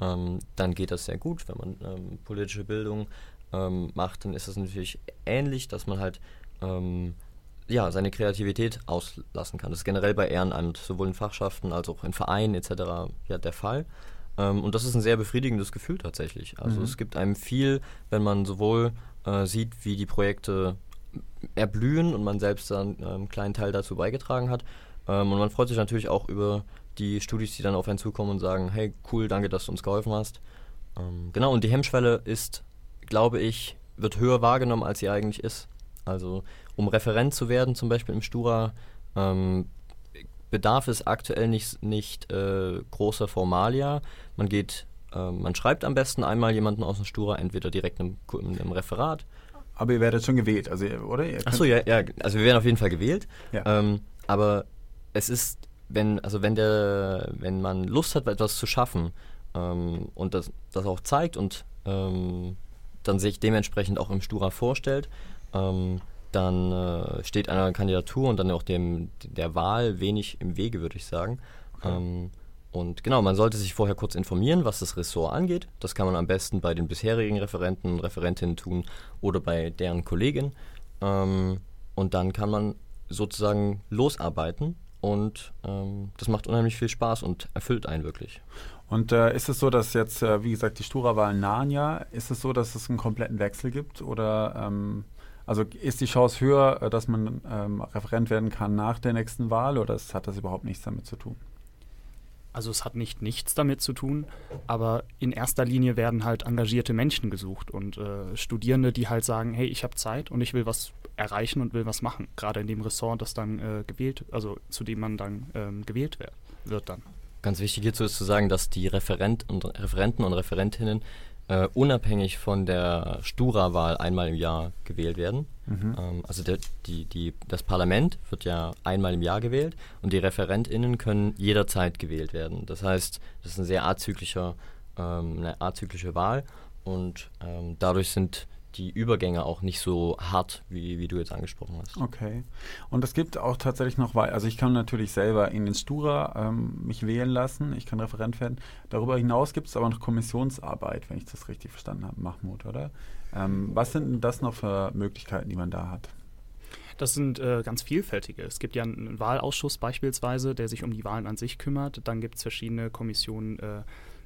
ähm, 0.00 0.38
dann 0.54 0.74
geht 0.76 0.92
das 0.92 1.06
sehr 1.06 1.18
gut. 1.18 1.48
Wenn 1.48 1.56
man 1.58 1.76
ähm, 1.84 2.18
politische 2.24 2.62
Bildung 2.62 3.08
ähm, 3.52 3.90
macht, 3.94 4.24
dann 4.24 4.34
ist 4.34 4.46
das 4.46 4.56
natürlich 4.56 5.00
ähnlich, 5.26 5.66
dass 5.66 5.88
man 5.88 5.98
halt 5.98 6.20
ähm, 6.62 7.14
ja, 7.68 7.90
seine 7.92 8.10
Kreativität 8.10 8.80
auslassen 8.86 9.58
kann. 9.58 9.70
Das 9.70 9.80
ist 9.80 9.84
generell 9.84 10.14
bei 10.14 10.28
Ehrenamt, 10.28 10.76
sowohl 10.76 11.08
in 11.08 11.14
Fachschaften 11.14 11.72
als 11.72 11.88
auch 11.88 12.02
in 12.04 12.12
Vereinen 12.12 12.54
etc. 12.54 13.12
Ja, 13.28 13.38
der 13.38 13.52
Fall. 13.52 13.86
Ähm, 14.36 14.64
und 14.64 14.74
das 14.74 14.84
ist 14.84 14.94
ein 14.94 15.00
sehr 15.00 15.16
befriedigendes 15.16 15.72
Gefühl 15.72 15.98
tatsächlich. 15.98 16.58
Also 16.58 16.78
mhm. 16.78 16.84
es 16.84 16.96
gibt 16.96 17.16
einem 17.16 17.36
viel, 17.36 17.80
wenn 18.10 18.22
man 18.22 18.44
sowohl 18.44 18.92
äh, 19.24 19.46
sieht, 19.46 19.84
wie 19.84 19.96
die 19.96 20.06
Projekte 20.06 20.76
erblühen 21.54 22.14
und 22.14 22.24
man 22.24 22.40
selbst 22.40 22.70
dann 22.70 22.98
äh, 23.00 23.06
einen 23.06 23.28
kleinen 23.28 23.54
Teil 23.54 23.72
dazu 23.72 23.96
beigetragen 23.96 24.50
hat. 24.50 24.64
Ähm, 25.08 25.32
und 25.32 25.38
man 25.38 25.50
freut 25.50 25.68
sich 25.68 25.76
natürlich 25.76 26.08
auch 26.08 26.28
über 26.28 26.64
die 26.98 27.20
Studis, 27.20 27.56
die 27.56 27.62
dann 27.62 27.74
auf 27.74 27.88
einen 27.88 27.98
zukommen 27.98 28.30
und 28.30 28.38
sagen, 28.40 28.70
hey, 28.70 28.92
cool, 29.12 29.28
danke, 29.28 29.48
dass 29.48 29.66
du 29.66 29.72
uns 29.72 29.82
geholfen 29.82 30.12
hast. 30.12 30.40
Ähm, 30.98 31.30
genau, 31.32 31.52
und 31.52 31.64
die 31.64 31.70
Hemmschwelle 31.70 32.20
ist, 32.24 32.64
glaube 33.06 33.40
ich, 33.40 33.76
wird 33.96 34.18
höher 34.18 34.42
wahrgenommen, 34.42 34.82
als 34.82 34.98
sie 34.98 35.08
eigentlich 35.08 35.42
ist. 35.44 35.68
Also 36.10 36.42
um 36.76 36.88
Referent 36.88 37.34
zu 37.34 37.48
werden, 37.48 37.74
zum 37.74 37.88
Beispiel 37.88 38.14
im 38.14 38.22
Stura, 38.22 38.72
ähm, 39.16 39.66
bedarf 40.50 40.88
es 40.88 41.06
aktuell 41.06 41.48
nicht, 41.48 41.82
nicht 41.82 42.30
äh, 42.32 42.80
großer 42.90 43.28
Formalia. 43.28 44.02
Man 44.36 44.48
geht, 44.48 44.86
äh, 45.14 45.30
man 45.30 45.54
schreibt 45.54 45.84
am 45.84 45.94
besten 45.94 46.24
einmal 46.24 46.52
jemanden 46.52 46.82
aus 46.82 46.96
dem 46.96 47.04
Stura, 47.04 47.36
entweder 47.36 47.70
direkt 47.70 48.00
im, 48.00 48.16
im 48.32 48.72
Referat. 48.72 49.24
Aber 49.74 49.94
ihr 49.94 50.00
werdet 50.00 50.24
schon 50.24 50.36
gewählt, 50.36 50.68
also 50.68 50.84
oder? 50.86 51.24
Achso, 51.46 51.64
ja, 51.64 51.80
ja, 51.86 52.02
also 52.22 52.38
wir 52.38 52.44
werden 52.44 52.58
auf 52.58 52.64
jeden 52.66 52.76
Fall 52.76 52.90
gewählt. 52.90 53.26
Ja. 53.52 53.62
Ähm, 53.64 54.00
aber 54.26 54.66
es 55.14 55.30
ist, 55.30 55.58
wenn, 55.88 56.20
also 56.20 56.42
wenn 56.42 56.54
der, 56.54 57.30
wenn 57.32 57.62
man 57.62 57.84
Lust 57.84 58.14
hat, 58.14 58.26
etwas 58.26 58.56
zu 58.58 58.66
schaffen 58.66 59.12
ähm, 59.54 60.10
und 60.14 60.34
das, 60.34 60.52
das 60.72 60.84
auch 60.84 61.00
zeigt 61.00 61.36
und 61.36 61.64
ähm, 61.86 62.56
dann 63.02 63.18
sich 63.18 63.40
dementsprechend 63.40 63.98
auch 63.98 64.10
im 64.10 64.20
Stura 64.20 64.50
vorstellt, 64.50 65.08
ähm, 65.54 66.00
dann 66.32 66.72
äh, 66.72 67.24
steht 67.24 67.48
einer 67.48 67.72
Kandidatur 67.72 68.28
und 68.28 68.38
dann 68.38 68.50
auch 68.50 68.62
dem, 68.62 69.10
der 69.24 69.54
Wahl 69.54 70.00
wenig 70.00 70.40
im 70.40 70.56
Wege, 70.56 70.80
würde 70.80 70.96
ich 70.96 71.06
sagen. 71.06 71.40
Okay. 71.78 71.88
Ähm, 71.88 72.30
und 72.72 73.02
genau, 73.02 73.20
man 73.20 73.34
sollte 73.34 73.56
sich 73.56 73.74
vorher 73.74 73.96
kurz 73.96 74.14
informieren, 74.14 74.64
was 74.64 74.78
das 74.78 74.96
Ressort 74.96 75.32
angeht. 75.32 75.66
Das 75.80 75.94
kann 75.94 76.06
man 76.06 76.14
am 76.14 76.28
besten 76.28 76.60
bei 76.60 76.72
den 76.72 76.86
bisherigen 76.86 77.38
Referenten 77.38 77.94
und 77.94 78.00
Referentinnen 78.00 78.56
tun 78.56 78.84
oder 79.20 79.40
bei 79.40 79.70
deren 79.70 80.04
Kollegin. 80.04 80.52
Ähm, 81.00 81.58
und 81.96 82.14
dann 82.14 82.32
kann 82.32 82.50
man 82.50 82.76
sozusagen 83.08 83.80
losarbeiten 83.90 84.76
und 85.00 85.52
ähm, 85.64 86.10
das 86.16 86.28
macht 86.28 86.46
unheimlich 86.46 86.76
viel 86.76 86.88
Spaß 86.88 87.24
und 87.24 87.48
erfüllt 87.54 87.86
einen 87.86 88.04
wirklich. 88.04 88.40
Und 88.86 89.10
äh, 89.10 89.34
ist 89.34 89.48
es 89.48 89.58
so, 89.58 89.68
dass 89.70 89.92
jetzt, 89.94 90.22
äh, 90.22 90.44
wie 90.44 90.50
gesagt, 90.50 90.78
die 90.78 90.84
Stura-Wahlen 90.84 91.40
nahen 91.40 91.70
ja, 91.72 91.96
ist 92.12 92.30
es 92.30 92.40
so, 92.40 92.52
dass 92.52 92.76
es 92.76 92.88
einen 92.88 92.98
kompletten 92.98 93.40
Wechsel 93.40 93.72
gibt 93.72 94.00
oder 94.00 94.54
ähm 94.56 95.04
also 95.46 95.62
ist 95.62 96.00
die 96.00 96.06
Chance 96.06 96.40
höher, 96.40 96.82
äh, 96.82 96.90
dass 96.90 97.08
man 97.08 97.40
ähm, 97.48 97.80
Referent 97.82 98.30
werden 98.30 98.50
kann 98.50 98.74
nach 98.74 98.98
der 98.98 99.12
nächsten 99.12 99.50
Wahl 99.50 99.78
oder 99.78 99.98
hat 100.12 100.26
das 100.26 100.36
überhaupt 100.38 100.64
nichts 100.64 100.84
damit 100.84 101.06
zu 101.06 101.16
tun? 101.16 101.36
Also 102.52 102.70
es 102.70 102.84
hat 102.84 102.96
nicht 102.96 103.22
nichts 103.22 103.54
damit 103.54 103.80
zu 103.80 103.92
tun, 103.92 104.26
aber 104.66 105.04
in 105.20 105.30
erster 105.30 105.64
Linie 105.64 105.96
werden 105.96 106.24
halt 106.24 106.42
engagierte 106.42 106.92
Menschen 106.92 107.30
gesucht 107.30 107.70
und 107.70 107.96
äh, 107.96 108.36
Studierende, 108.36 108.92
die 108.92 109.08
halt 109.08 109.24
sagen, 109.24 109.54
hey, 109.54 109.66
ich 109.66 109.84
habe 109.84 109.94
Zeit 109.94 110.32
und 110.32 110.40
ich 110.40 110.52
will 110.52 110.66
was 110.66 110.92
erreichen 111.16 111.60
und 111.60 111.74
will 111.74 111.86
was 111.86 112.02
machen, 112.02 112.26
gerade 112.34 112.60
in 112.60 112.66
dem 112.66 112.80
Ressort, 112.80 113.22
das 113.22 113.34
dann 113.34 113.60
äh, 113.60 113.84
gewählt, 113.86 114.24
also 114.32 114.58
zu 114.68 114.82
dem 114.82 114.98
man 114.98 115.16
dann 115.16 115.46
ähm, 115.54 115.86
gewählt 115.86 116.18
wird, 116.18 116.32
wird 116.64 116.88
dann. 116.88 117.02
Ganz 117.42 117.60
wichtig 117.60 117.82
hierzu 117.84 118.04
ist 118.04 118.16
zu 118.16 118.24
sagen, 118.24 118.48
dass 118.48 118.68
die 118.68 118.86
Referent 118.86 119.48
und 119.48 119.64
Referenten 119.64 120.24
und 120.24 120.32
Referentinnen 120.32 121.02
äh, 121.50 121.68
unabhängig 121.74 122.38
von 122.38 122.64
der 122.64 123.18
Stura-Wahl 123.22 123.96
einmal 123.96 124.28
im 124.28 124.36
Jahr 124.36 124.70
gewählt 124.84 125.16
werden. 125.16 125.46
Mhm. 125.66 125.96
Ähm, 125.98 126.24
also 126.26 126.44
der, 126.44 126.58
die, 126.86 127.06
die, 127.06 127.34
das 127.48 127.64
Parlament 127.64 128.18
wird 128.30 128.44
ja 128.44 128.70
einmal 128.84 129.14
im 129.14 129.22
Jahr 129.22 129.40
gewählt 129.40 129.74
und 130.00 130.12
die 130.12 130.18
ReferentInnen 130.18 130.96
können 130.96 131.34
jederzeit 131.38 131.98
gewählt 131.98 132.32
werden. 132.32 132.66
Das 132.66 132.84
heißt, 132.84 133.20
das 133.42 133.52
ist 133.52 133.58
ein 133.58 133.64
sehr 133.64 133.84
azyklischer, 133.84 134.54
ähm, 134.96 135.38
eine 135.38 135.60
azyklische 135.60 136.14
Wahl 136.14 136.44
und 136.84 137.30
ähm, 137.44 137.74
dadurch 137.80 138.10
sind 138.10 138.46
die 138.74 138.90
Übergänge 138.90 139.44
auch 139.44 139.62
nicht 139.62 139.80
so 139.80 140.16
hart, 140.20 140.64
wie, 140.68 140.98
wie 140.98 141.08
du 141.08 141.16
jetzt 141.16 141.32
angesprochen 141.32 141.76
hast. 141.80 141.96
Okay. 141.96 142.44
Und 142.90 143.04
es 143.04 143.14
gibt 143.14 143.36
auch 143.38 143.56
tatsächlich 143.56 143.98
noch, 143.98 144.14
also 144.14 144.46
ich 144.46 144.56
kann 144.56 144.72
natürlich 144.72 145.12
selber 145.12 145.50
in 145.50 145.64
den 145.64 145.74
Stura 145.74 146.48
ähm, 146.48 146.80
mich 146.84 147.06
wählen 147.06 147.28
lassen, 147.28 147.74
ich 147.76 147.86
kann 147.86 148.00
Referent 148.00 148.40
werden. 148.40 148.58
Darüber 148.88 149.16
hinaus 149.16 149.52
gibt 149.52 149.68
es 149.68 149.76
aber 149.76 149.88
noch 149.88 150.00
Kommissionsarbeit, 150.00 151.10
wenn 151.10 151.18
ich 151.18 151.24
das 151.24 151.48
richtig 151.48 151.70
verstanden 151.70 152.04
habe, 152.06 152.20
Mahmoud, 152.20 152.66
oder? 152.66 152.90
Ähm, 153.34 153.70
was 153.74 153.92
sind 153.92 154.10
denn 154.10 154.20
das 154.20 154.40
noch 154.40 154.54
für 154.54 154.90
Möglichkeiten, 154.94 155.48
die 155.48 155.56
man 155.56 155.70
da 155.70 155.90
hat? 155.90 156.08
Das 157.00 157.14
sind 157.14 157.38
äh, 157.38 157.62
ganz 157.64 157.80
vielfältige. 157.82 158.42
Es 158.42 158.58
gibt 158.58 158.76
ja 158.76 158.82
einen 158.82 159.18
Wahlausschuss 159.18 159.78
beispielsweise, 159.78 160.54
der 160.54 160.68
sich 160.68 160.84
um 160.84 160.92
die 160.92 161.02
Wahlen 161.02 161.26
an 161.26 161.38
sich 161.38 161.56
kümmert. 161.56 162.02
Dann 162.04 162.20
gibt 162.20 162.34
es 162.34 162.42
verschiedene 162.42 162.90
Kommissionen, 162.90 163.58
äh, 163.58 163.82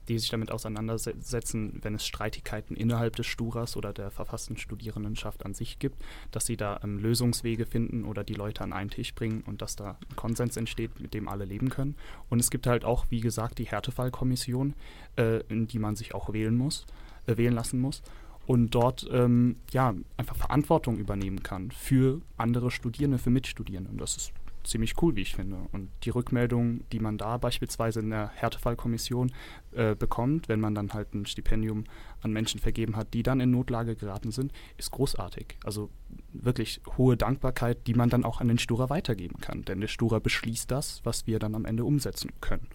die 0.09 0.19
sich 0.19 0.31
damit 0.31 0.51
auseinandersetzen, 0.51 1.79
wenn 1.83 1.95
es 1.95 2.07
Streitigkeiten 2.07 2.77
innerhalb 2.77 3.17
des 3.17 3.27
Sturas 3.27 3.77
oder 3.77 3.93
der 3.93 4.11
verfassten 4.11 4.57
Studierendenschaft 4.57 5.45
an 5.45 5.55
sich 5.55 5.79
gibt, 5.79 6.03
dass 6.31 6.47
sie 6.47 6.57
da 6.57 6.81
ähm, 6.83 6.99
Lösungswege 6.99 7.67
finden 7.67 8.05
oder 8.05 8.25
die 8.25 8.35
Leute 8.35 8.63
an 8.63 8.73
einen 8.73 8.91
Tisch 8.91 9.15
bringen 9.15 9.43
und 9.47 9.63
dass 9.63 9.77
da 9.77 9.99
ein 10.11 10.17
Konsens 10.17 10.57
entsteht, 10.57 11.01
mit 11.01 11.15
dem 11.15 11.29
alle 11.29 11.45
leben 11.45 11.71
können. 11.71 11.97
Und 12.29 12.41
es 12.41 12.51
gibt 12.51 12.67
halt 12.67 12.85
auch, 12.85 13.07
wie 13.11 13.21
gesagt, 13.21 13.59
die 13.59 13.65
Härtefallkommission, 13.65 14.75
äh, 15.17 15.41
in 15.49 15.67
die 15.67 15.79
man 15.79 15.97
sich 15.97 16.15
auch 16.15 16.33
wählen 16.33 16.57
muss, 16.57 16.87
äh, 17.27 17.37
wählen 17.37 17.55
lassen 17.55 17.81
muss 17.81 18.03
und 18.47 18.75
dort 18.75 19.09
ähm, 19.11 19.57
ja 19.73 19.95
einfach 20.17 20.37
Verantwortung 20.37 20.99
übernehmen 20.99 21.43
kann 21.43 21.71
für 21.71 22.21
andere 22.37 22.71
Studierende, 22.71 23.19
für 23.19 23.31
Mitstudierende. 23.31 23.91
Und 23.91 24.01
das 24.01 24.17
ist 24.17 24.33
ziemlich 24.65 25.01
cool, 25.03 25.17
wie 25.17 25.23
ich 25.23 25.35
finde. 25.35 25.69
Und 25.73 25.91
die 26.03 26.11
Rückmeldung, 26.11 26.89
die 26.91 27.01
man 27.01 27.19
da 27.19 27.37
beispielsweise 27.37 28.01
in 28.01 28.11
der 28.11 28.31
Härtefallkommission 28.35 29.33
äh, 29.73 29.95
bekommt, 29.95 30.49
wenn 30.49 30.61
man 30.61 30.75
dann 30.75 30.93
halt 30.93 31.15
ein 31.15 31.27
Stipendium 31.27 31.85
an 32.21 32.33
Menschen 32.33 32.61
vergeben 32.61 32.97
hat, 32.97 33.15
die 33.15 33.23
dann 33.23 33.41
in 33.41 33.51
Notlage 33.51 33.97
geraten 33.97 34.33
sind, 34.33 34.53
ist 34.77 34.91
großartig. 34.91 35.59
Also 35.65 35.91
wirklich 36.33 36.81
hohe 36.97 37.17
Dankbarkeit, 37.17 37.87
die 37.87 37.95
man 37.95 38.11
dann 38.11 38.25
auch 38.25 38.41
an 38.41 38.49
den 38.49 38.59
Stura 38.59 38.91
weitergeben 38.91 39.41
kann. 39.41 39.63
Denn 39.63 39.81
der 39.81 39.89
Stura 39.89 40.19
beschließt 40.19 40.71
das, 40.71 41.01
was 41.05 41.27
wir 41.27 41.39
dann 41.39 41.55
am 41.55 41.65
Ende 41.65 41.85
umsetzen 41.85 42.31
können. 42.41 42.67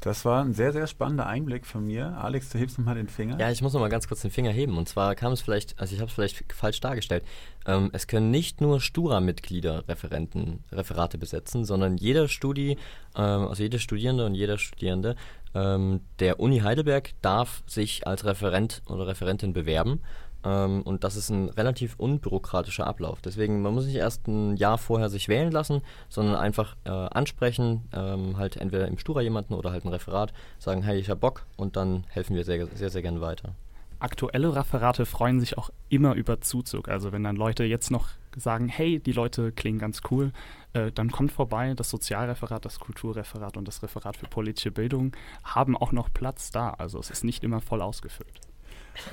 Das 0.00 0.24
war 0.24 0.42
ein 0.42 0.54
sehr, 0.54 0.72
sehr 0.72 0.86
spannender 0.86 1.26
Einblick 1.26 1.66
von 1.66 1.86
mir. 1.86 2.16
Alex, 2.16 2.48
du 2.48 2.58
hebst 2.58 2.78
nochmal 2.78 2.94
den 2.94 3.08
Finger. 3.08 3.38
Ja, 3.38 3.50
ich 3.50 3.60
muss 3.60 3.74
nochmal 3.74 3.90
ganz 3.90 4.08
kurz 4.08 4.22
den 4.22 4.30
Finger 4.30 4.50
heben. 4.50 4.78
Und 4.78 4.88
zwar 4.88 5.14
kam 5.14 5.32
es 5.32 5.42
vielleicht, 5.42 5.78
also 5.78 5.94
ich 5.94 6.00
habe 6.00 6.08
es 6.08 6.14
vielleicht 6.14 6.52
falsch 6.54 6.80
dargestellt. 6.80 7.22
Ähm, 7.66 7.90
es 7.92 8.06
können 8.06 8.30
nicht 8.30 8.62
nur 8.62 8.80
Stura-Mitglieder 8.80 9.86
Referenten, 9.88 10.64
Referate 10.72 11.18
besetzen, 11.18 11.66
sondern 11.66 11.98
jeder 11.98 12.28
Studi, 12.28 12.78
ähm, 13.14 13.46
also 13.46 13.62
jede 13.62 13.78
Studierende 13.78 14.24
und 14.24 14.34
jeder 14.34 14.56
Studierende 14.56 15.16
ähm, 15.54 16.00
der 16.18 16.40
Uni 16.40 16.60
Heidelberg 16.60 17.10
darf 17.22 17.62
sich 17.66 18.06
als 18.06 18.24
Referent 18.24 18.82
oder 18.86 19.06
Referentin 19.06 19.52
bewerben. 19.52 20.00
Ähm, 20.44 20.82
und 20.82 21.04
das 21.04 21.16
ist 21.16 21.30
ein 21.30 21.48
relativ 21.50 21.96
unbürokratischer 21.98 22.86
Ablauf. 22.86 23.20
Deswegen, 23.20 23.62
man 23.62 23.74
muss 23.74 23.86
nicht 23.86 23.96
erst 23.96 24.26
ein 24.26 24.56
Jahr 24.56 24.78
vorher 24.78 25.08
sich 25.08 25.28
wählen 25.28 25.50
lassen, 25.50 25.82
sondern 26.08 26.36
einfach 26.36 26.76
äh, 26.84 26.90
ansprechen, 26.90 27.88
ähm, 27.92 28.36
halt 28.36 28.56
entweder 28.56 28.88
im 28.88 28.98
Stura 28.98 29.20
jemanden 29.20 29.54
oder 29.54 29.70
halt 29.72 29.84
ein 29.84 29.88
Referat, 29.88 30.32
sagen, 30.58 30.82
hey, 30.82 30.98
ich 30.98 31.10
hab 31.10 31.20
Bock 31.20 31.46
und 31.56 31.76
dann 31.76 32.04
helfen 32.08 32.36
wir 32.36 32.44
sehr, 32.44 32.66
sehr, 32.68 32.90
sehr 32.90 33.02
gerne 33.02 33.20
weiter. 33.20 33.54
Aktuelle 33.98 34.56
Referate 34.56 35.04
freuen 35.04 35.40
sich 35.40 35.58
auch 35.58 35.68
immer 35.90 36.14
über 36.14 36.40
Zuzug. 36.40 36.88
Also 36.88 37.12
wenn 37.12 37.22
dann 37.22 37.36
Leute 37.36 37.64
jetzt 37.64 37.90
noch 37.90 38.08
sagen, 38.34 38.68
hey, 38.68 38.98
die 38.98 39.12
Leute 39.12 39.52
klingen 39.52 39.78
ganz 39.78 40.00
cool, 40.10 40.32
äh, 40.72 40.90
dann 40.90 41.10
kommt 41.10 41.32
vorbei. 41.32 41.74
Das 41.74 41.90
Sozialreferat, 41.90 42.64
das 42.64 42.80
Kulturreferat 42.80 43.58
und 43.58 43.68
das 43.68 43.82
Referat 43.82 44.16
für 44.16 44.26
politische 44.26 44.70
Bildung 44.70 45.12
haben 45.44 45.76
auch 45.76 45.92
noch 45.92 46.10
Platz 46.14 46.50
da. 46.50 46.70
Also 46.70 46.98
es 46.98 47.10
ist 47.10 47.24
nicht 47.24 47.44
immer 47.44 47.60
voll 47.60 47.82
ausgefüllt. 47.82 48.40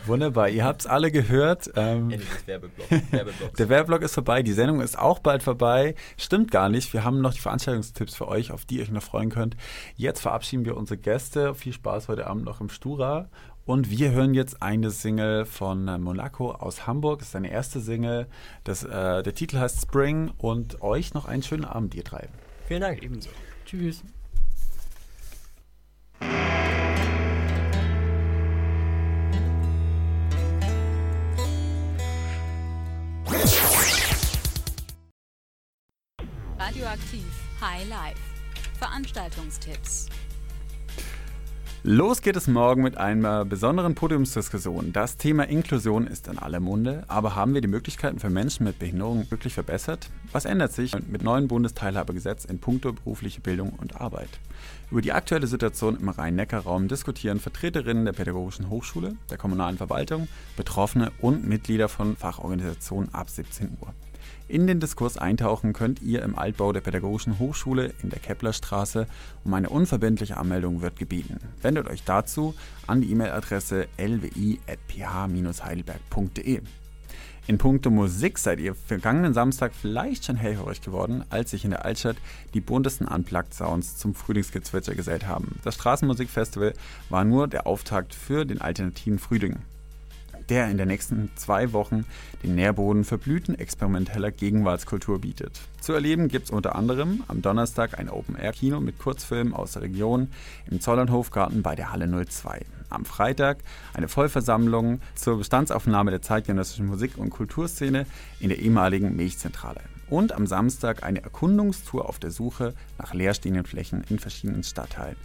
Wunderbar, 0.05 0.49
ihr 0.49 0.65
habt 0.65 0.81
es 0.81 0.87
alle 0.87 1.11
gehört. 1.11 1.71
Ähm, 1.75 2.11
Werbeblock. 2.45 2.87
der 3.57 3.69
Werbeblock 3.69 4.01
ist 4.01 4.13
vorbei, 4.13 4.43
die 4.43 4.53
Sendung 4.53 4.81
ist 4.81 4.97
auch 4.97 5.19
bald 5.19 5.43
vorbei. 5.43 5.95
Stimmt 6.17 6.51
gar 6.51 6.69
nicht, 6.69 6.93
wir 6.93 7.03
haben 7.03 7.21
noch 7.21 7.33
die 7.33 7.39
Veranstaltungstipps 7.39 8.15
für 8.15 8.27
euch, 8.27 8.51
auf 8.51 8.65
die 8.65 8.77
ihr 8.77 8.83
euch 8.83 8.91
noch 8.91 9.03
freuen 9.03 9.29
könnt. 9.29 9.55
Jetzt 9.95 10.21
verabschieden 10.21 10.65
wir 10.65 10.77
unsere 10.77 10.97
Gäste. 10.97 11.55
Viel 11.55 11.73
Spaß 11.73 12.07
heute 12.07 12.27
Abend 12.27 12.45
noch 12.45 12.61
im 12.61 12.69
Stura. 12.69 13.29
Und 13.65 13.89
wir 13.89 14.11
hören 14.11 14.33
jetzt 14.33 14.61
eine 14.61 14.91
Single 14.91 15.45
von 15.45 15.83
Monaco 16.01 16.51
aus 16.51 16.87
Hamburg. 16.87 17.19
Das 17.19 17.27
ist 17.27 17.31
seine 17.33 17.51
erste 17.51 17.81
Single. 17.81 18.27
Das, 18.63 18.83
äh, 18.83 19.23
der 19.23 19.33
Titel 19.33 19.59
heißt 19.59 19.81
Spring. 19.81 20.31
Und 20.37 20.81
euch 20.81 21.13
noch 21.13 21.25
einen 21.25 21.43
schönen 21.43 21.65
Abend, 21.65 21.93
ihr 21.93 22.03
drei. 22.03 22.29
Vielen 22.67 22.81
Dank, 22.81 23.03
ebenso. 23.03 23.29
Tschüss. 23.65 24.03
High 37.59 37.89
Life. 37.89 38.19
Veranstaltungstipps. 38.77 40.09
Los 41.81 42.21
geht 42.21 42.35
es 42.35 42.47
morgen 42.47 42.83
mit 42.83 42.97
einer 42.97 43.45
besonderen 43.45 43.95
Podiumsdiskussion. 43.95 44.93
Das 44.93 45.17
Thema 45.17 45.47
Inklusion 45.47 46.05
ist 46.05 46.27
in 46.27 46.37
aller 46.37 46.59
Munde, 46.59 47.03
aber 47.07 47.35
haben 47.35 47.55
wir 47.55 47.61
die 47.61 47.67
Möglichkeiten 47.67 48.19
für 48.19 48.29
Menschen 48.29 48.65
mit 48.65 48.77
Behinderung 48.77 49.25
wirklich 49.31 49.55
verbessert? 49.55 50.11
Was 50.31 50.45
ändert 50.45 50.71
sich 50.71 50.93
mit 51.07 51.23
neuen 51.23 51.47
Bundesteilhabegesetz 51.47 52.45
in 52.45 52.59
puncto 52.59 52.93
berufliche 52.93 53.41
Bildung 53.41 53.69
und 53.71 53.99
Arbeit? 53.99 54.29
Über 54.91 55.01
die 55.01 55.13
aktuelle 55.13 55.47
Situation 55.47 55.97
im 55.99 56.09
Rhein-Neckar-Raum 56.09 56.87
diskutieren 56.87 57.39
Vertreterinnen 57.39 58.05
der 58.05 58.13
Pädagogischen 58.13 58.69
Hochschule, 58.69 59.15
der 59.31 59.39
kommunalen 59.39 59.77
Verwaltung, 59.77 60.27
Betroffene 60.57 61.11
und 61.21 61.47
Mitglieder 61.47 61.89
von 61.89 62.15
Fachorganisationen 62.17 63.11
ab 63.15 63.31
17 63.31 63.77
Uhr. 63.81 63.95
In 64.49 64.65
den 64.65 64.79
Diskurs 64.79 65.17
eintauchen 65.17 65.73
könnt 65.73 66.01
ihr 66.01 66.23
im 66.23 66.37
Altbau 66.37 66.71
der 66.71 66.79
Pädagogischen 66.79 67.37
Hochschule 67.37 67.93
in 68.01 68.09
der 68.09 68.19
Keplerstraße. 68.19 69.05
Um 69.43 69.53
eine 69.53 69.67
unverbindliche 69.69 70.37
Anmeldung 70.37 70.81
wird 70.81 70.97
gebeten. 70.97 71.41
Wendet 71.61 71.89
euch 71.89 72.03
dazu 72.03 72.55
an 72.87 73.01
die 73.01 73.11
E-Mail-Adresse 73.11 73.87
lwi.ph-heidelberg.de. 73.97 76.61
In 77.47 77.57
puncto 77.57 77.89
Musik 77.89 78.37
seid 78.37 78.61
ihr 78.61 78.75
vergangenen 78.75 79.33
Samstag 79.33 79.73
vielleicht 79.73 80.23
schon 80.25 80.37
hellhörig 80.37 80.81
geworden, 80.81 81.25
als 81.29 81.51
sich 81.51 81.65
in 81.65 81.71
der 81.71 81.83
Altstadt 81.83 82.15
die 82.53 82.61
buntesten 82.61 83.05
Unplugged 83.07 83.53
Sounds 83.53 83.97
zum 83.97 84.15
Frühlingsgezwitscher 84.15 84.95
gesellt 84.95 85.27
haben. 85.27 85.59
Das 85.63 85.75
Straßenmusikfestival 85.75 86.71
war 87.09 87.25
nur 87.25 87.49
der 87.49 87.67
Auftakt 87.67 88.15
für 88.15 88.45
den 88.45 88.61
alternativen 88.61 89.19
Frühling 89.19 89.57
der 90.49 90.69
in 90.69 90.77
den 90.77 90.87
nächsten 90.87 91.29
zwei 91.35 91.73
Wochen 91.73 92.05
den 92.43 92.55
Nährboden 92.55 93.03
für 93.03 93.17
Blüten 93.17 93.57
experimenteller 93.57 94.31
Gegenwartskultur 94.31 95.19
bietet. 95.19 95.59
Zu 95.81 95.93
erleben 95.93 96.27
gibt 96.27 96.45
es 96.45 96.51
unter 96.51 96.75
anderem 96.75 97.23
am 97.27 97.41
Donnerstag 97.41 97.99
ein 97.99 98.09
Open-Air-Kino 98.09 98.79
mit 98.79 98.99
Kurzfilmen 98.99 99.53
aus 99.53 99.73
der 99.73 99.83
Region 99.83 100.29
im 100.69 100.81
Zollernhofgarten 100.81 101.61
bei 101.61 101.75
der 101.75 101.91
Halle 101.91 102.07
02. 102.25 102.65
Am 102.89 103.05
Freitag 103.05 103.57
eine 103.93 104.07
Vollversammlung 104.07 105.01
zur 105.15 105.37
Bestandsaufnahme 105.37 106.11
der 106.11 106.21
zeitgenössischen 106.21 106.87
Musik- 106.87 107.17
und 107.17 107.29
Kulturszene 107.29 108.05
in 108.39 108.49
der 108.49 108.59
ehemaligen 108.59 109.15
Milchzentrale. 109.15 109.81
Und 110.09 110.31
am 110.31 110.47
Samstag 110.47 111.03
eine 111.03 111.21
Erkundungstour 111.21 112.07
auf 112.07 112.19
der 112.19 112.31
Suche 112.31 112.73
nach 112.97 113.13
leerstehenden 113.13 113.65
Flächen 113.65 114.05
in 114.09 114.19
verschiedenen 114.19 114.63
Stadtteilen 114.63 115.17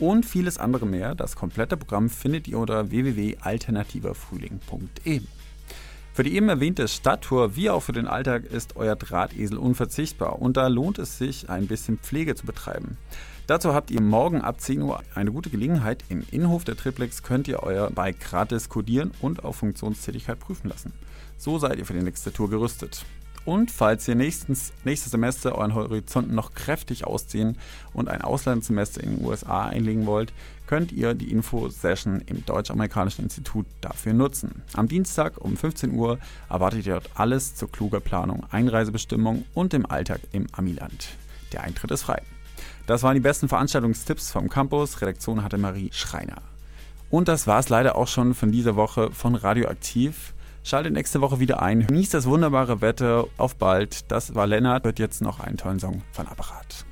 und 0.00 0.26
vieles 0.26 0.58
andere 0.58 0.86
mehr. 0.86 1.14
Das 1.14 1.36
komplette 1.36 1.76
Programm 1.76 2.08
findet 2.08 2.48
ihr 2.48 2.58
unter 2.58 2.90
www.alternativerfrühling.de. 2.90 5.20
Für 6.12 6.24
die 6.24 6.34
eben 6.34 6.48
erwähnte 6.48 6.88
Stadttour 6.88 7.54
wie 7.54 7.70
auch 7.70 7.84
für 7.84 7.92
den 7.92 8.08
Alltag 8.08 8.42
ist 8.44 8.74
euer 8.76 8.96
Drahtesel 8.96 9.58
unverzichtbar 9.58 10.42
und 10.42 10.56
da 10.56 10.66
lohnt 10.66 10.98
es 10.98 11.18
sich, 11.18 11.48
ein 11.48 11.68
bisschen 11.68 11.98
Pflege 11.98 12.34
zu 12.34 12.46
betreiben. 12.46 12.96
Dazu 13.46 13.72
habt 13.74 13.90
ihr 13.90 14.00
morgen 14.00 14.40
ab 14.40 14.60
10 14.60 14.82
Uhr 14.82 15.02
eine 15.14 15.30
gute 15.32 15.50
Gelegenheit. 15.50 16.04
Im 16.08 16.24
Innenhof 16.30 16.64
der 16.64 16.76
Triplex 16.76 17.22
könnt 17.22 17.46
ihr 17.48 17.62
euer 17.62 17.90
Bike 17.90 18.20
gratis 18.20 18.68
kodieren 18.68 19.12
und 19.20 19.44
auf 19.44 19.56
Funktionstätigkeit 19.56 20.38
prüfen 20.38 20.68
lassen. 20.68 20.92
So 21.36 21.58
seid 21.58 21.78
ihr 21.78 21.86
für 21.86 21.94
die 21.94 22.02
nächste 22.02 22.32
Tour 22.32 22.50
gerüstet. 22.50 23.04
Und 23.44 23.70
falls 23.70 24.06
ihr 24.06 24.14
nächstens, 24.14 24.72
nächstes 24.84 25.12
Semester 25.12 25.56
euren 25.56 25.74
Horizont 25.74 26.30
noch 26.30 26.54
kräftig 26.54 27.06
ausziehen 27.06 27.56
und 27.94 28.08
ein 28.08 28.22
Auslandssemester 28.22 29.02
in 29.02 29.16
den 29.16 29.24
USA 29.24 29.66
einlegen 29.66 30.06
wollt, 30.06 30.32
könnt 30.66 30.92
ihr 30.92 31.14
die 31.14 31.32
Info-Session 31.32 32.22
im 32.26 32.44
Deutsch-Amerikanischen 32.44 33.24
Institut 33.24 33.66
dafür 33.80 34.12
nutzen. 34.12 34.62
Am 34.74 34.86
Dienstag 34.86 35.38
um 35.38 35.56
15 35.56 35.92
Uhr 35.92 36.18
erwartet 36.48 36.86
ihr 36.86 36.92
dort 36.92 37.10
alles 37.14 37.56
zur 37.56 37.72
kluger 37.72 38.00
Planung, 38.00 38.46
Einreisebestimmung 38.50 39.44
und 39.54 39.72
dem 39.72 39.86
Alltag 39.86 40.20
im 40.32 40.46
Amiland. 40.52 41.08
Der 41.52 41.62
Eintritt 41.64 41.90
ist 41.90 42.02
frei. 42.02 42.22
Das 42.86 43.02
waren 43.02 43.14
die 43.14 43.20
besten 43.20 43.48
Veranstaltungstipps 43.48 44.30
vom 44.30 44.48
Campus. 44.48 45.00
Redaktion 45.00 45.42
hatte 45.42 45.58
Marie 45.58 45.90
Schreiner. 45.92 46.42
Und 47.10 47.26
das 47.28 47.46
war 47.46 47.58
es 47.58 47.68
leider 47.68 47.96
auch 47.96 48.06
schon 48.06 48.34
von 48.34 48.52
dieser 48.52 48.76
Woche 48.76 49.10
von 49.10 49.34
Radioaktiv. 49.34 50.34
Schaltet 50.62 50.92
nächste 50.92 51.20
Woche 51.20 51.40
wieder 51.40 51.62
ein. 51.62 51.86
Genießt 51.86 52.14
das 52.14 52.26
wunderbare 52.26 52.80
Wetter. 52.80 53.26
Auf 53.38 53.56
bald. 53.56 54.10
Das 54.10 54.34
war 54.34 54.46
Lennart. 54.46 54.84
Wird 54.84 54.98
jetzt 54.98 55.22
noch 55.22 55.40
einen 55.40 55.56
tollen 55.56 55.80
Song 55.80 56.02
von 56.12 56.26
Apparat. 56.26 56.84